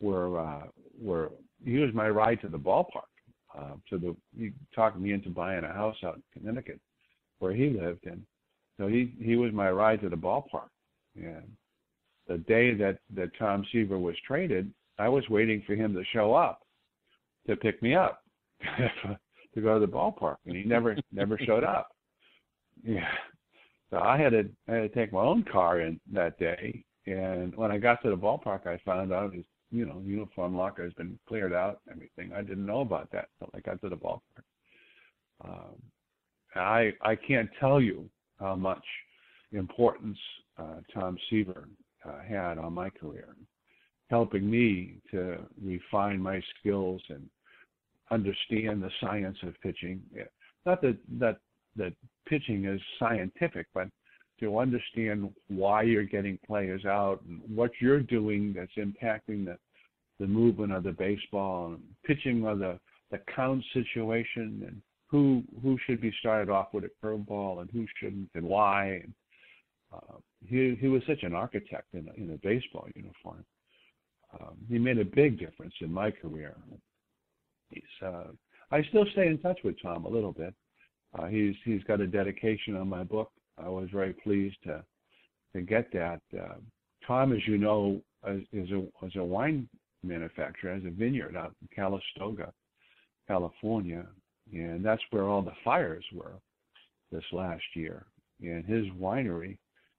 [0.00, 0.62] were uh,
[1.00, 1.30] were.
[1.64, 3.08] He was my ride to the ballpark.
[3.56, 6.80] Uh, to the he talked me into buying a house out in Connecticut,
[7.38, 8.22] where he lived, and
[8.78, 10.70] so he he was my ride to the ballpark.
[11.16, 11.44] And
[12.26, 16.34] the day that that Tom Seaver was traded, I was waiting for him to show
[16.34, 16.60] up
[17.46, 18.22] to pick me up
[18.78, 21.88] to go to the ballpark, and he never never showed up.
[22.82, 23.08] Yeah,
[23.90, 27.54] so I had to I had to take my own car in that day, and
[27.56, 30.92] when I got to the ballpark, I found out his you know uniform locker has
[30.94, 32.32] been cleared out everything.
[32.32, 34.20] I didn't know about that until I got to the ballpark.
[35.44, 35.82] Um,
[36.54, 38.84] I I can't tell you how much
[39.52, 40.18] importance
[40.58, 41.68] uh, Tom Seaver
[42.04, 43.36] uh, had on my career,
[44.10, 47.28] helping me to refine my skills and
[48.10, 50.02] understand the science of pitching.
[50.66, 51.38] Not that that
[51.76, 51.92] that
[52.26, 53.88] pitching is scientific, but
[54.40, 59.56] to understand why you're getting players out and what you're doing that's impacting the
[60.20, 62.78] the movement of the baseball and pitching of the
[63.10, 67.86] the count situation and who who should be started off with a curveball and who
[68.00, 69.02] shouldn't and why.
[69.04, 69.14] And,
[69.92, 70.16] uh,
[70.46, 73.44] he he was such an architect in a, in a baseball uniform.
[74.40, 76.56] Um, he made a big difference in my career.
[77.70, 78.32] He's uh,
[78.70, 80.54] I still stay in touch with Tom a little bit.
[81.18, 83.30] Uh, he's he's got a dedication on my book.
[83.58, 84.82] I was very pleased to
[85.54, 86.20] to get that.
[86.38, 86.56] Uh,
[87.06, 89.68] Tom, as you know, is a is a wine
[90.02, 92.52] manufacturer, has a vineyard out in Calistoga,
[93.28, 94.06] California,
[94.52, 96.34] and that's where all the fires were
[97.12, 98.06] this last year.
[98.40, 99.58] And his winery,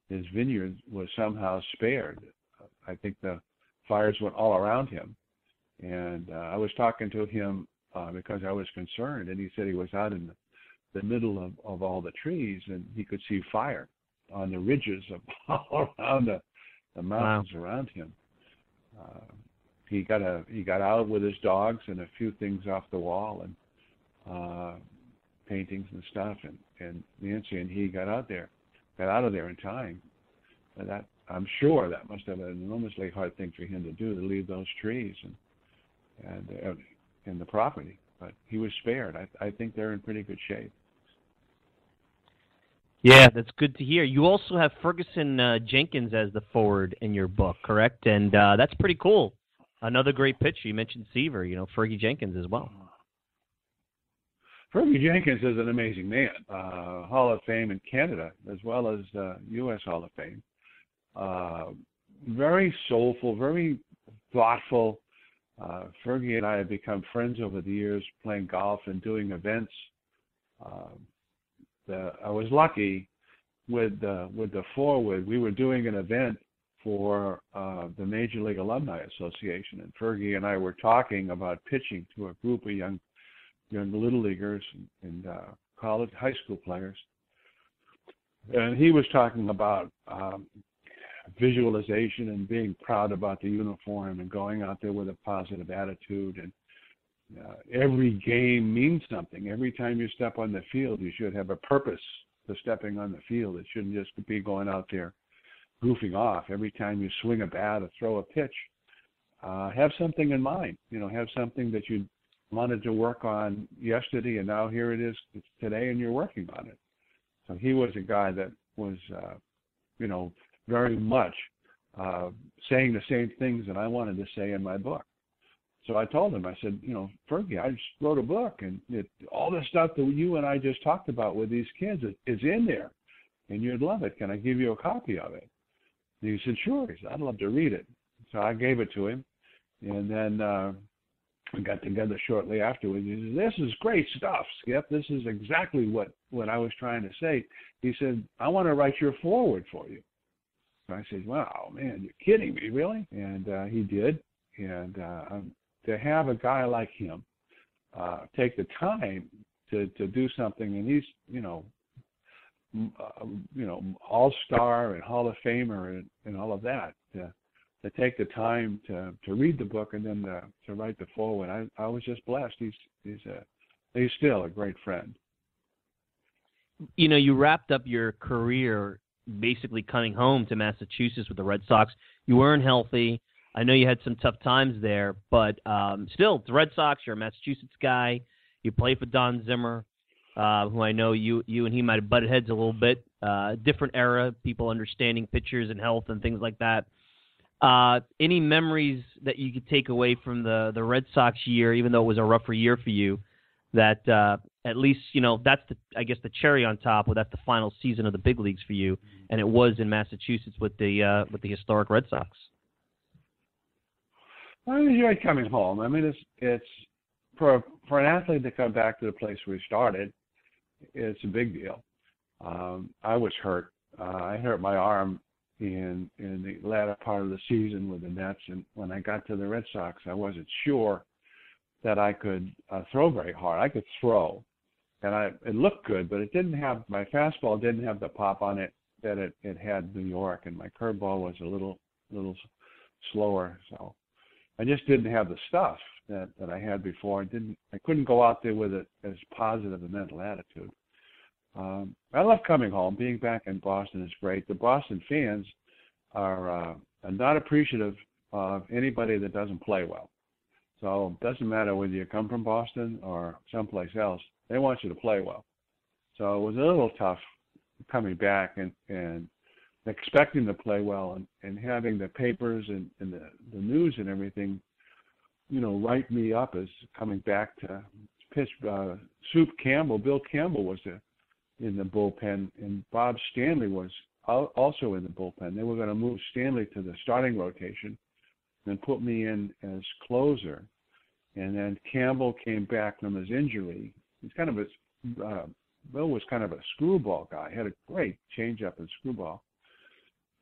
[0.10, 2.20] his vineyard, was somehow spared
[2.88, 3.40] I think the
[3.88, 5.16] fires went all around him.
[5.82, 9.68] And uh, I was talking to him uh, because I was concerned, and he said
[9.68, 10.34] he was out in the,
[10.96, 13.88] the middle of, of all the trees and he could see fire
[14.34, 15.22] on the ridges of
[15.72, 16.42] all around the,
[16.96, 17.62] the mountains wow.
[17.62, 18.12] around him.
[19.00, 19.34] Uh,
[19.90, 22.98] he got a he got out with his dogs and a few things off the
[22.98, 23.56] wall and
[24.30, 24.76] uh,
[25.48, 28.50] paintings and stuff, and and Nancy and he got out there,
[28.98, 30.02] got out of there in time.
[30.78, 33.92] And that I'm sure that must have been an enormously hard thing for him to
[33.92, 35.36] do to leave those trees and
[36.24, 36.78] and
[37.26, 38.00] in the property.
[38.20, 39.16] But he was spared.
[39.16, 40.72] I I think they're in pretty good shape.
[43.06, 44.04] Yeah, that's good to hear.
[44.04, 48.08] You also have Ferguson uh, Jenkins as the foreword in your book, correct?
[48.08, 49.36] And uh, that's pretty cool.
[49.84, 50.68] Another great pitcher.
[50.68, 52.68] You mentioned Seaver, you know, Fergie Jenkins as well.
[54.74, 56.32] Fergie Jenkins is an amazing man.
[56.50, 59.82] Uh, Hall of Fame in Canada as well as uh, U.S.
[59.86, 60.42] Hall of Fame.
[61.16, 61.66] Uh,
[62.28, 63.78] very soulful, very
[64.34, 65.00] thoughtful.
[65.62, 69.72] Uh, Fergie and I have become friends over the years, playing golf and doing events.
[70.66, 70.88] Uh,
[71.88, 73.08] the, I was lucky
[73.68, 75.28] with the with the foreword.
[75.28, 76.38] We were doing an event
[76.84, 82.06] for uh, the Major League Alumni Association, and Fergie and I were talking about pitching
[82.16, 83.00] to a group of young
[83.72, 84.64] young little leaguers
[85.02, 86.98] and, uh, college high school players.
[88.54, 90.46] And he was talking about um,
[91.40, 96.38] visualization and being proud about the uniform and going out there with a positive attitude
[96.38, 96.52] and
[97.40, 99.50] uh, every game means something.
[99.50, 102.02] Every time you step on the field, you should have a purpose
[102.48, 103.58] to stepping on the field.
[103.58, 105.14] It shouldn't just be going out there
[105.84, 106.46] goofing off.
[106.50, 108.54] Every time you swing a bat or throw a pitch,
[109.44, 110.78] uh, have something in mind.
[110.90, 112.06] You know, have something that you
[112.52, 115.16] wanted to work on yesterday, and now here it is
[115.60, 116.78] today, and you're working on it.
[117.48, 119.34] So he was a guy that was, uh,
[120.00, 120.32] you know,
[120.68, 121.34] very much
[122.00, 122.30] uh,
[122.70, 125.04] saying the same things that I wanted to say in my book.
[125.88, 128.80] So I told him, I said, you know, Fergie, I just wrote a book, and
[128.90, 132.16] it, all the stuff that you and I just talked about with these kids is,
[132.26, 132.90] is in there,
[133.50, 134.18] and you'd love it.
[134.18, 135.48] Can I give you a copy of it?
[136.22, 136.88] And he said, sure.
[136.88, 137.86] He said, I'd love to read it.
[138.32, 139.24] So I gave it to him,
[139.82, 140.74] and then uh,
[141.54, 143.06] we got together shortly afterwards.
[143.06, 144.90] He said, "This is great stuff, Skip.
[144.90, 147.46] This is exactly what what I was trying to say."
[147.82, 150.02] He said, "I want to write your foreword for you."
[150.90, 154.20] So I said, "Wow, man, you're kidding me, really?" And uh, he did.
[154.58, 155.26] And uh,
[155.86, 157.24] to have a guy like him
[157.98, 159.30] uh, take the time
[159.70, 161.64] to to do something, and he's you know,
[162.78, 163.26] uh,
[163.56, 166.94] you know, all star and Hall of Famer and, and all of that.
[167.14, 167.32] To,
[167.84, 171.08] to take the time to to read the book and then to, to write the
[171.16, 172.56] foreword, I I was just blessed.
[172.60, 172.74] He's
[173.04, 173.44] he's a
[173.98, 175.14] he's still a great friend.
[176.98, 179.00] You know, you wrapped up your career
[179.40, 181.94] basically coming home to Massachusetts with the Red Sox.
[182.28, 183.22] You weren't healthy.
[183.56, 187.02] I know you had some tough times there, but um, still, the Red Sox.
[187.06, 188.22] You're a Massachusetts guy.
[188.64, 189.86] You played for Don Zimmer,
[190.36, 193.06] uh, who I know you you and he might have butted heads a little bit.
[193.22, 196.86] Uh, different era, people understanding pitchers and health and things like that.
[197.62, 201.94] Uh, any memories that you could take away from the the Red Sox year, even
[201.94, 203.20] though it was a rougher year for you,
[203.74, 204.36] that uh,
[204.66, 207.40] at least you know that's the I guess the cherry on top, or that's the
[207.46, 208.98] final season of the big leagues for you,
[209.30, 212.36] and it was in Massachusetts with the uh, with the historic Red Sox.
[214.68, 215.80] I enjoyed coming home.
[215.80, 216.66] I mean, it's it's
[217.38, 220.12] for for an athlete to come back to the place he started,
[220.94, 221.84] it's a big deal.
[222.44, 223.72] Um, I was hurt.
[224.00, 225.20] Uh, I hurt my arm
[225.60, 229.26] in in the latter part of the season with the Mets, and when I got
[229.28, 231.06] to the Red Sox, I wasn't sure
[231.84, 233.62] that I could uh, throw very hard.
[233.62, 234.44] I could throw,
[235.04, 238.42] and I it looked good, but it didn't have my fastball didn't have the pop
[238.42, 241.78] on it that it it had New York, and my curveball was a little
[242.12, 242.36] little
[243.14, 243.60] slower.
[243.70, 243.94] So
[244.60, 245.78] I just didn't have the stuff
[246.10, 247.22] that that I had before.
[247.22, 247.58] I didn't.
[247.74, 250.72] I couldn't go out there with it as positive a mental attitude.
[251.56, 252.96] Um, I love coming home.
[252.96, 254.48] Being back in Boston is great.
[254.48, 255.46] The Boston fans
[256.14, 257.96] are, uh, are not appreciative
[258.34, 260.10] of anybody that doesn't play well.
[260.82, 264.22] So it doesn't matter whether you come from Boston or someplace else.
[264.50, 265.46] They want you to play well.
[266.18, 267.20] So it was a little tough
[267.92, 269.28] coming back and and
[269.88, 273.22] expecting to play well and, and having the papers and, and the,
[273.54, 274.60] the news and everything,
[275.50, 276.68] you know, write me up as
[276.98, 277.84] coming back to
[278.34, 278.50] pitch.
[278.68, 278.96] Uh,
[279.32, 281.00] Soup Campbell, Bill Campbell was the,
[281.66, 283.92] in the bullpen, and Bob Stanley was
[284.28, 285.56] also in the bullpen.
[285.56, 287.98] They were going to move Stanley to the starting rotation
[288.66, 290.64] and put me in as closer.
[291.36, 293.94] And then Campbell came back from his injury.
[294.22, 294.66] He's kind of a
[295.24, 295.46] uh,
[295.94, 297.50] Bill was kind of a screwball guy.
[297.52, 299.44] He had a great changeup and screwball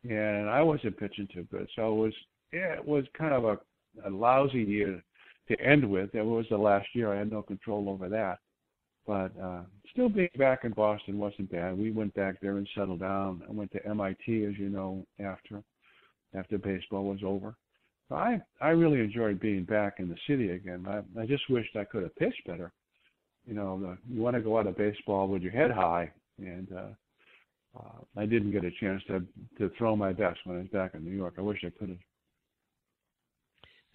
[0.09, 1.67] and I wasn't pitching too good.
[1.75, 2.13] So it was
[2.51, 3.57] it was kind of a,
[4.05, 5.03] a lousy year
[5.47, 6.13] to end with.
[6.13, 7.13] It was the last year.
[7.13, 8.39] I had no control over that.
[9.05, 11.77] But uh, still being back in Boston wasn't bad.
[11.77, 13.43] We went back there and settled down.
[13.47, 15.61] I went to MIT, as you know, after
[16.35, 17.55] after baseball was over.
[18.11, 20.85] I I really enjoyed being back in the city again.
[20.87, 22.71] I I just wished I could have pitched better.
[23.45, 26.71] You know, the, you want to go out of baseball with your head high, and
[26.71, 26.87] uh,
[27.77, 29.23] uh, I didn't get a chance to
[29.57, 31.35] to throw my best when I was back in New York.
[31.37, 31.97] I wish I could have.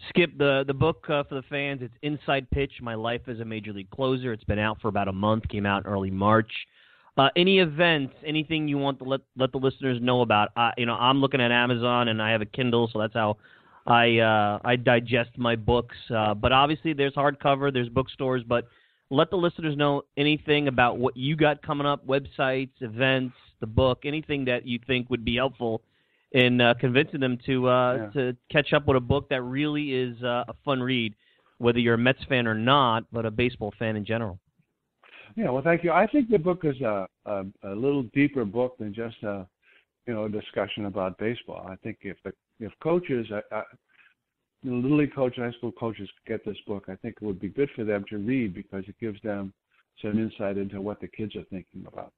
[0.09, 1.81] Skip the the book uh, for the fans.
[1.83, 4.33] It's Inside Pitch: My Life as a Major League Closer.
[4.33, 5.49] It's been out for about a month.
[5.49, 6.53] Came out in early March.
[7.17, 10.51] Uh, any events, anything you want to let let the listeners know about?
[10.57, 13.39] Uh, you know, I'm looking at Amazon and I have a Kindle, so that's how
[13.89, 15.97] I uh, I digest my books.
[16.15, 18.45] Uh, but obviously, there's hardcover, there's bookstores.
[18.47, 18.69] But
[19.11, 24.01] let the listeners know anything about what you got coming up, websites, events, the book,
[24.05, 25.83] anything that you think would be helpful
[26.33, 28.11] in uh, convincing them to uh, yeah.
[28.11, 31.15] to catch up with a book that really is uh, a fun read,
[31.59, 34.39] whether you're a Mets fan or not, but a baseball fan in general.
[35.37, 35.93] Yeah, well, thank you.
[35.93, 39.47] I think the book is a a, a little deeper book than just a
[40.07, 41.67] you know a discussion about baseball.
[41.69, 43.63] I think if the if coaches, I, I,
[44.65, 47.71] little league coaches, high school coaches get this book, I think it would be good
[47.77, 49.53] for them to read because it gives them
[50.03, 52.13] some insight into what the kids are thinking about.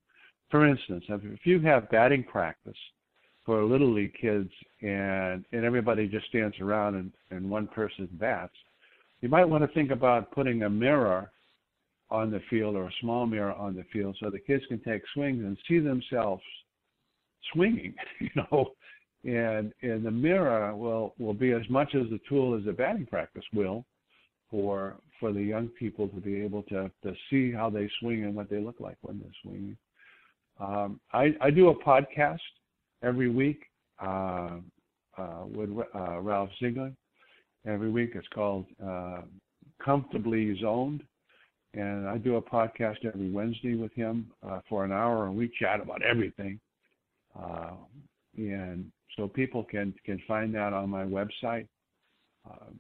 [0.51, 2.77] For instance, if you have batting practice
[3.45, 4.51] for little league kids
[4.83, 8.53] and and everybody just stands around and, and one person bats,
[9.21, 11.31] you might want to think about putting a mirror
[12.11, 15.03] on the field or a small mirror on the field so the kids can take
[15.15, 16.43] swings and see themselves
[17.53, 18.73] swinging, you know.
[19.25, 23.07] And and the mirror will will be as much as the tool as the batting
[23.07, 23.85] practice will
[24.51, 28.35] for for the young people to be able to to see how they swing and
[28.35, 29.77] what they look like when they're swinging.
[30.59, 32.39] Um, I, I do a podcast
[33.03, 33.63] every week
[34.03, 34.59] uh,
[35.17, 36.93] uh, with uh, Ralph Ziegler.
[37.67, 39.23] Every week it's called uh,
[39.83, 41.03] Comfortably Zoned.
[41.73, 45.51] And I do a podcast every Wednesday with him uh, for an hour, and we
[45.61, 46.59] chat about everything.
[47.39, 47.73] Uh,
[48.37, 48.91] and
[49.21, 51.67] so people can, can find that on my website.
[52.51, 52.79] Um,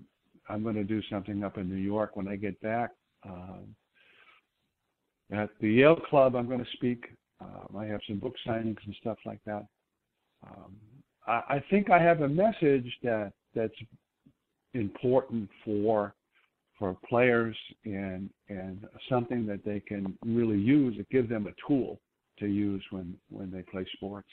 [0.48, 2.90] I'm going to do something up in New York when I get back.
[3.28, 3.74] Um,
[5.32, 7.04] at the Yale Club, I'm going to speak.
[7.40, 9.66] Um, I have some book signings and stuff like that
[11.26, 13.74] I, I think I have a message that that's
[14.74, 16.14] important for
[16.78, 20.96] for players and and something that they can really use.
[20.98, 22.00] It gives them a tool
[22.38, 24.28] to use when when they play sports.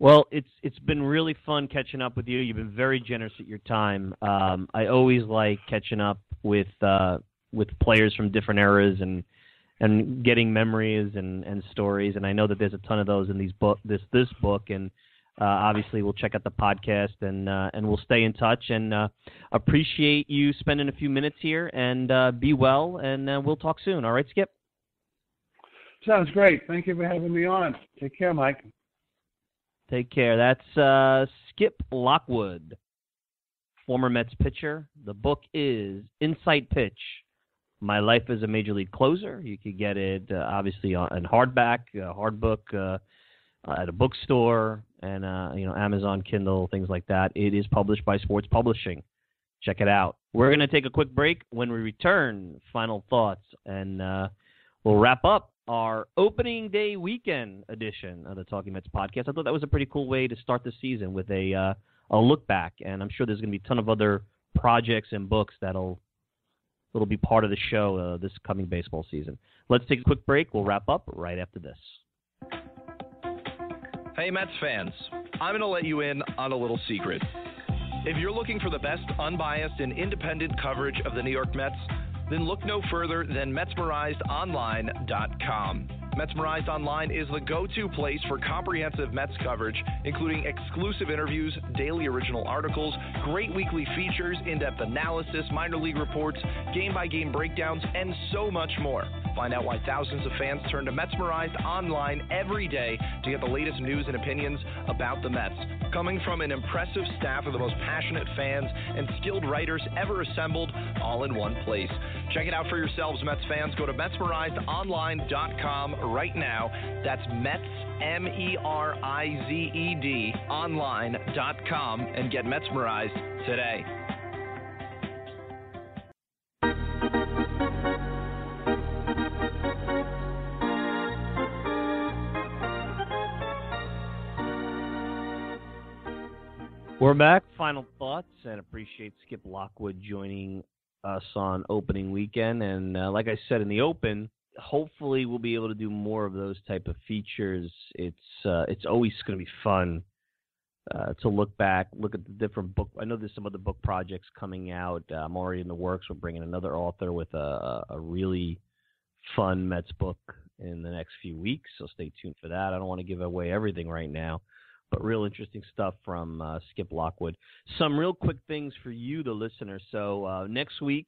[0.00, 2.38] Well, it's it's been really fun catching up with you.
[2.38, 4.14] You've been very generous at your time.
[4.22, 7.18] Um, I always like catching up with uh,
[7.52, 9.22] with players from different eras and
[9.80, 12.16] and getting memories and, and stories.
[12.16, 14.70] And I know that there's a ton of those in these book this this book.
[14.70, 14.90] And
[15.38, 18.70] uh, obviously, we'll check out the podcast and uh, and we'll stay in touch.
[18.70, 19.08] And uh,
[19.52, 21.70] appreciate you spending a few minutes here.
[21.74, 23.00] And uh, be well.
[23.02, 24.06] And uh, we'll talk soon.
[24.06, 24.50] All right, Skip.
[26.06, 26.62] Sounds great.
[26.66, 27.76] Thank you for having me on.
[28.00, 28.64] Take care, Mike.
[29.90, 30.36] Take care.
[30.36, 32.76] That's uh, Skip Lockwood,
[33.86, 34.86] former Mets pitcher.
[35.04, 36.98] The book is Inside Pitch
[37.80, 39.40] my Life as a Major League Closer.
[39.42, 42.98] You could get it uh, obviously on, hardback, uh, hardbook, uh,
[43.70, 47.32] at a bookstore, and uh, you know Amazon Kindle, things like that.
[47.34, 49.02] It is published by Sports Publishing.
[49.62, 50.16] Check it out.
[50.32, 51.42] We're going to take a quick break.
[51.50, 54.28] When we return, final thoughts, and uh,
[54.84, 59.28] we'll wrap up our opening day weekend edition of the Talking Mets podcast.
[59.28, 61.74] I thought that was a pretty cool way to start the season with a uh,
[62.10, 64.24] a look back, and I'm sure there's going to be a ton of other
[64.56, 66.00] projects and books that'll
[66.92, 69.38] that'll be part of the show uh, this coming baseball season.
[69.68, 70.52] Let's take a quick break.
[70.52, 71.78] We'll wrap up right after this.
[74.16, 74.90] Hey, Mets fans,
[75.40, 77.22] I'm going to let you in on a little secret.
[78.06, 81.76] If you're looking for the best unbiased and independent coverage of the New York Mets,
[82.30, 85.88] then look no further than MetsmerizedOnline.com.
[86.16, 92.06] Metsmerized Online is the go to place for comprehensive Mets coverage, including exclusive interviews, daily
[92.06, 96.38] original articles, great weekly features, in depth analysis, minor league reports,
[96.74, 99.04] game by game breakdowns, and so much more.
[99.40, 103.46] Find out why thousands of fans turn to Metsmerized Online every day to get the
[103.46, 105.54] latest news and opinions about the Mets.
[105.94, 110.70] Coming from an impressive staff of the most passionate fans and skilled writers ever assembled,
[111.02, 111.88] all in one place.
[112.34, 113.74] Check it out for yourselves, Mets fans.
[113.78, 116.70] Go to MetsmerizedOnline.com right now.
[117.02, 117.64] That's Mets,
[118.02, 123.86] M E R I Z E D, online.com, and get Metsmerized today.
[137.10, 137.42] We're back.
[137.58, 140.62] Final thoughts, and appreciate Skip Lockwood joining
[141.02, 142.62] us on opening weekend.
[142.62, 146.24] And uh, like I said in the open, hopefully we'll be able to do more
[146.24, 147.68] of those type of features.
[147.96, 150.04] It's uh, it's always going to be fun
[150.94, 152.90] uh, to look back, look at the different book.
[152.96, 155.02] I know there's some other book projects coming out.
[155.10, 156.06] Uh, I'm already in the works.
[156.08, 158.60] We're bringing another author with a, a really
[159.34, 160.18] fun Mets book
[160.60, 162.72] in the next few weeks, so stay tuned for that.
[162.72, 164.42] I don't want to give away everything right now
[164.90, 167.36] but real interesting stuff from uh, Skip Lockwood.
[167.78, 169.80] Some real quick things for you, the listener.
[169.90, 171.06] So uh, next week,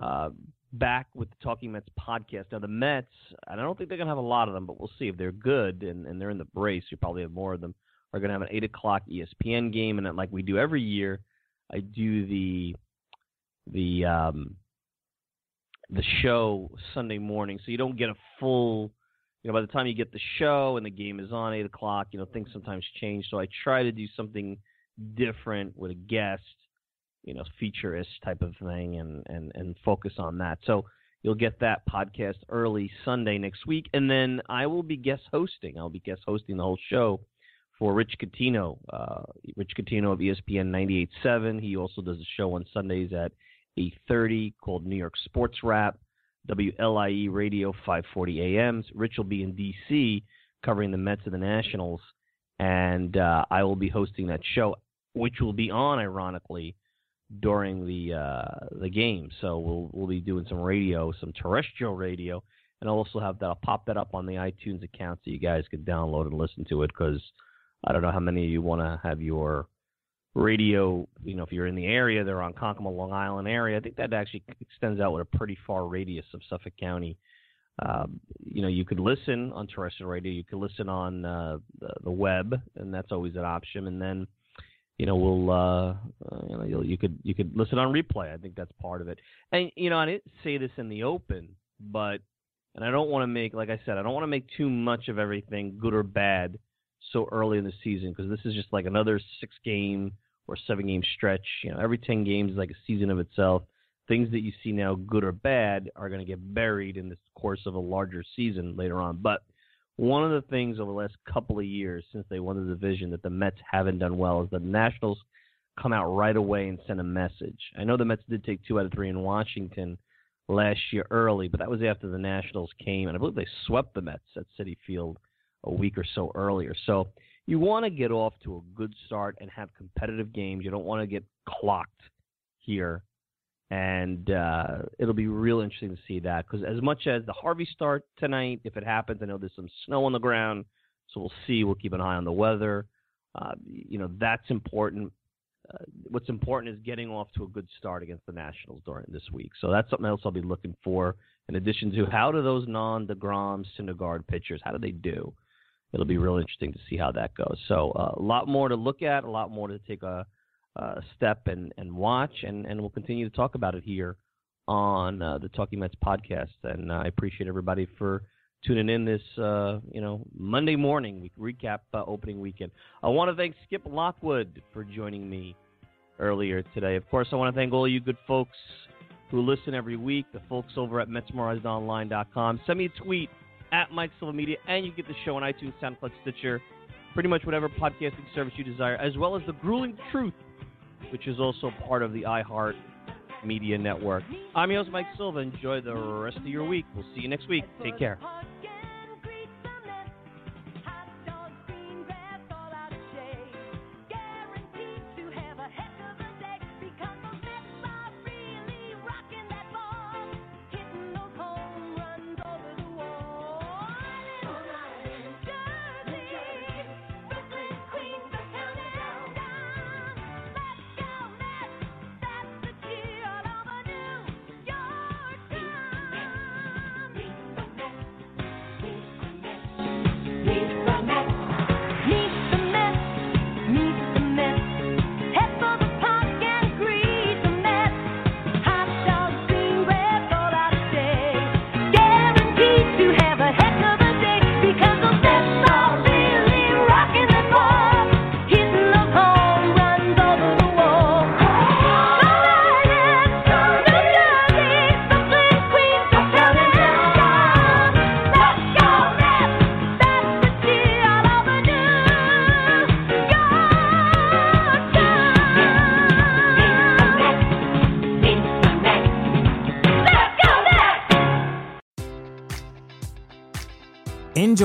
[0.00, 0.30] uh,
[0.72, 2.46] back with the Talking Mets podcast.
[2.52, 3.06] Now the Mets,
[3.48, 5.16] and I don't think they're gonna have a lot of them, but we'll see if
[5.16, 6.84] they're good and, and they're in the brace.
[6.90, 7.74] You probably have more of them.
[8.12, 11.20] Are gonna have an eight o'clock ESPN game, and like we do every year,
[11.72, 12.74] I do the
[13.72, 14.56] the um,
[15.90, 18.92] the show Sunday morning, so you don't get a full
[19.42, 21.64] you know, by the time you get the show and the game is on eight
[21.64, 23.26] o'clock, you know, things sometimes change.
[23.30, 24.58] So I try to do something
[25.14, 26.42] different with a guest,
[27.22, 30.58] you know, feature-ish type of thing, and and and focus on that.
[30.66, 30.84] So
[31.22, 35.78] you'll get that podcast early Sunday next week, and then I will be guest hosting.
[35.78, 37.20] I'll be guest hosting the whole show
[37.78, 39.22] for Rich Catino, uh,
[39.56, 40.70] Rich Catino of ESPN
[41.24, 41.60] 98.7.
[41.60, 43.32] He also does a show on Sundays at
[43.78, 45.98] 8:30 called New York Sports Wrap.
[46.48, 48.86] WLIE Radio 540 AMs.
[48.94, 50.24] Rich will be in D.C.
[50.64, 52.00] covering the Mets and the Nationals,
[52.58, 54.76] and uh, I will be hosting that show,
[55.14, 56.76] which will be on, ironically,
[57.40, 59.30] during the uh, the game.
[59.40, 62.42] So we'll we'll be doing some radio, some terrestrial radio,
[62.80, 63.46] and I'll also have that.
[63.46, 66.64] I'll pop that up on the iTunes account so you guys can download and listen
[66.70, 67.20] to it because
[67.84, 69.68] I don't know how many of you want to have your
[70.34, 73.76] radio, you know, if you're in the area, they're on Kokomo, Long Island area.
[73.76, 77.16] I think that actually extends out with a pretty far radius of Suffolk County.
[77.84, 81.92] Um, you know, you could listen on terrestrial radio, you could listen on uh, the,
[82.04, 83.86] the web, and that's always an option.
[83.86, 84.26] And then,
[84.98, 85.90] you know, we'll, uh,
[86.30, 88.34] uh, you know, you'll, you could you could listen on replay.
[88.34, 89.18] I think that's part of it.
[89.50, 92.18] And you know, I didn't say this in the open, but
[92.74, 94.68] and I don't want to make, like I said, I don't want to make too
[94.68, 96.58] much of everything, good or bad
[97.12, 100.12] so early in the season because this is just like another six game
[100.46, 101.46] or seven game stretch.
[101.62, 103.62] You know, every ten games is like a season of itself.
[104.08, 107.16] Things that you see now, good or bad, are going to get buried in the
[107.36, 109.18] course of a larger season later on.
[109.22, 109.42] But
[109.96, 113.10] one of the things over the last couple of years since they won the division
[113.10, 115.18] that the Mets haven't done well is the Nationals
[115.80, 117.60] come out right away and send a message.
[117.78, 119.98] I know the Mets did take two out of three in Washington
[120.48, 123.94] last year early, but that was after the Nationals came, and I believe they swept
[123.94, 125.18] the Mets at Citi Field
[125.64, 126.74] a week or so earlier.
[126.86, 127.08] So
[127.46, 130.64] you want to get off to a good start and have competitive games.
[130.64, 132.02] You don't want to get clocked
[132.58, 133.02] here.
[133.70, 137.68] And uh, it'll be real interesting to see that because as much as the Harvey
[137.72, 140.64] start tonight, if it happens, I know there's some snow on the ground,
[141.08, 141.62] so we'll see.
[141.62, 142.86] We'll keep an eye on the weather.
[143.36, 145.12] Uh, you know that's important.
[145.72, 149.22] Uh, what's important is getting off to a good start against the Nationals during this
[149.32, 149.52] week.
[149.60, 151.14] So that's something else I'll be looking for.
[151.48, 155.32] In addition to how do those non-Degrom, Syndergaard pitchers, how do they do?
[155.92, 157.58] It'll be real interesting to see how that goes.
[157.68, 160.24] So uh, a lot more to look at, a lot more to take a,
[160.76, 164.16] a step and, and watch, and, and we'll continue to talk about it here
[164.68, 166.48] on uh, the Talking Mets podcast.
[166.62, 168.22] And uh, I appreciate everybody for
[168.64, 171.20] tuning in this uh, you know Monday morning.
[171.38, 172.70] We recap uh, opening weekend.
[173.02, 175.56] I want to thank Skip Lockwood for joining me
[176.18, 176.96] earlier today.
[176.96, 178.56] Of course, I want to thank all you good folks
[179.30, 180.26] who listen every week.
[180.32, 182.60] The folks over at MetsMerizedOnline.com.
[182.66, 183.30] Send me a tweet
[183.72, 186.60] at Mike Silva Media, and you get the show on iTunes, SoundCloud, Stitcher,
[187.14, 190.34] pretty much whatever podcasting service you desire, as well as the Grueling Truth,
[191.12, 192.74] which is also part of the iHeart
[193.44, 194.22] Media Network.
[194.54, 195.38] I'm your host, Mike Silva.
[195.38, 196.84] Enjoy the rest of your week.
[196.94, 197.64] We'll see you next week.
[197.82, 198.18] Take care.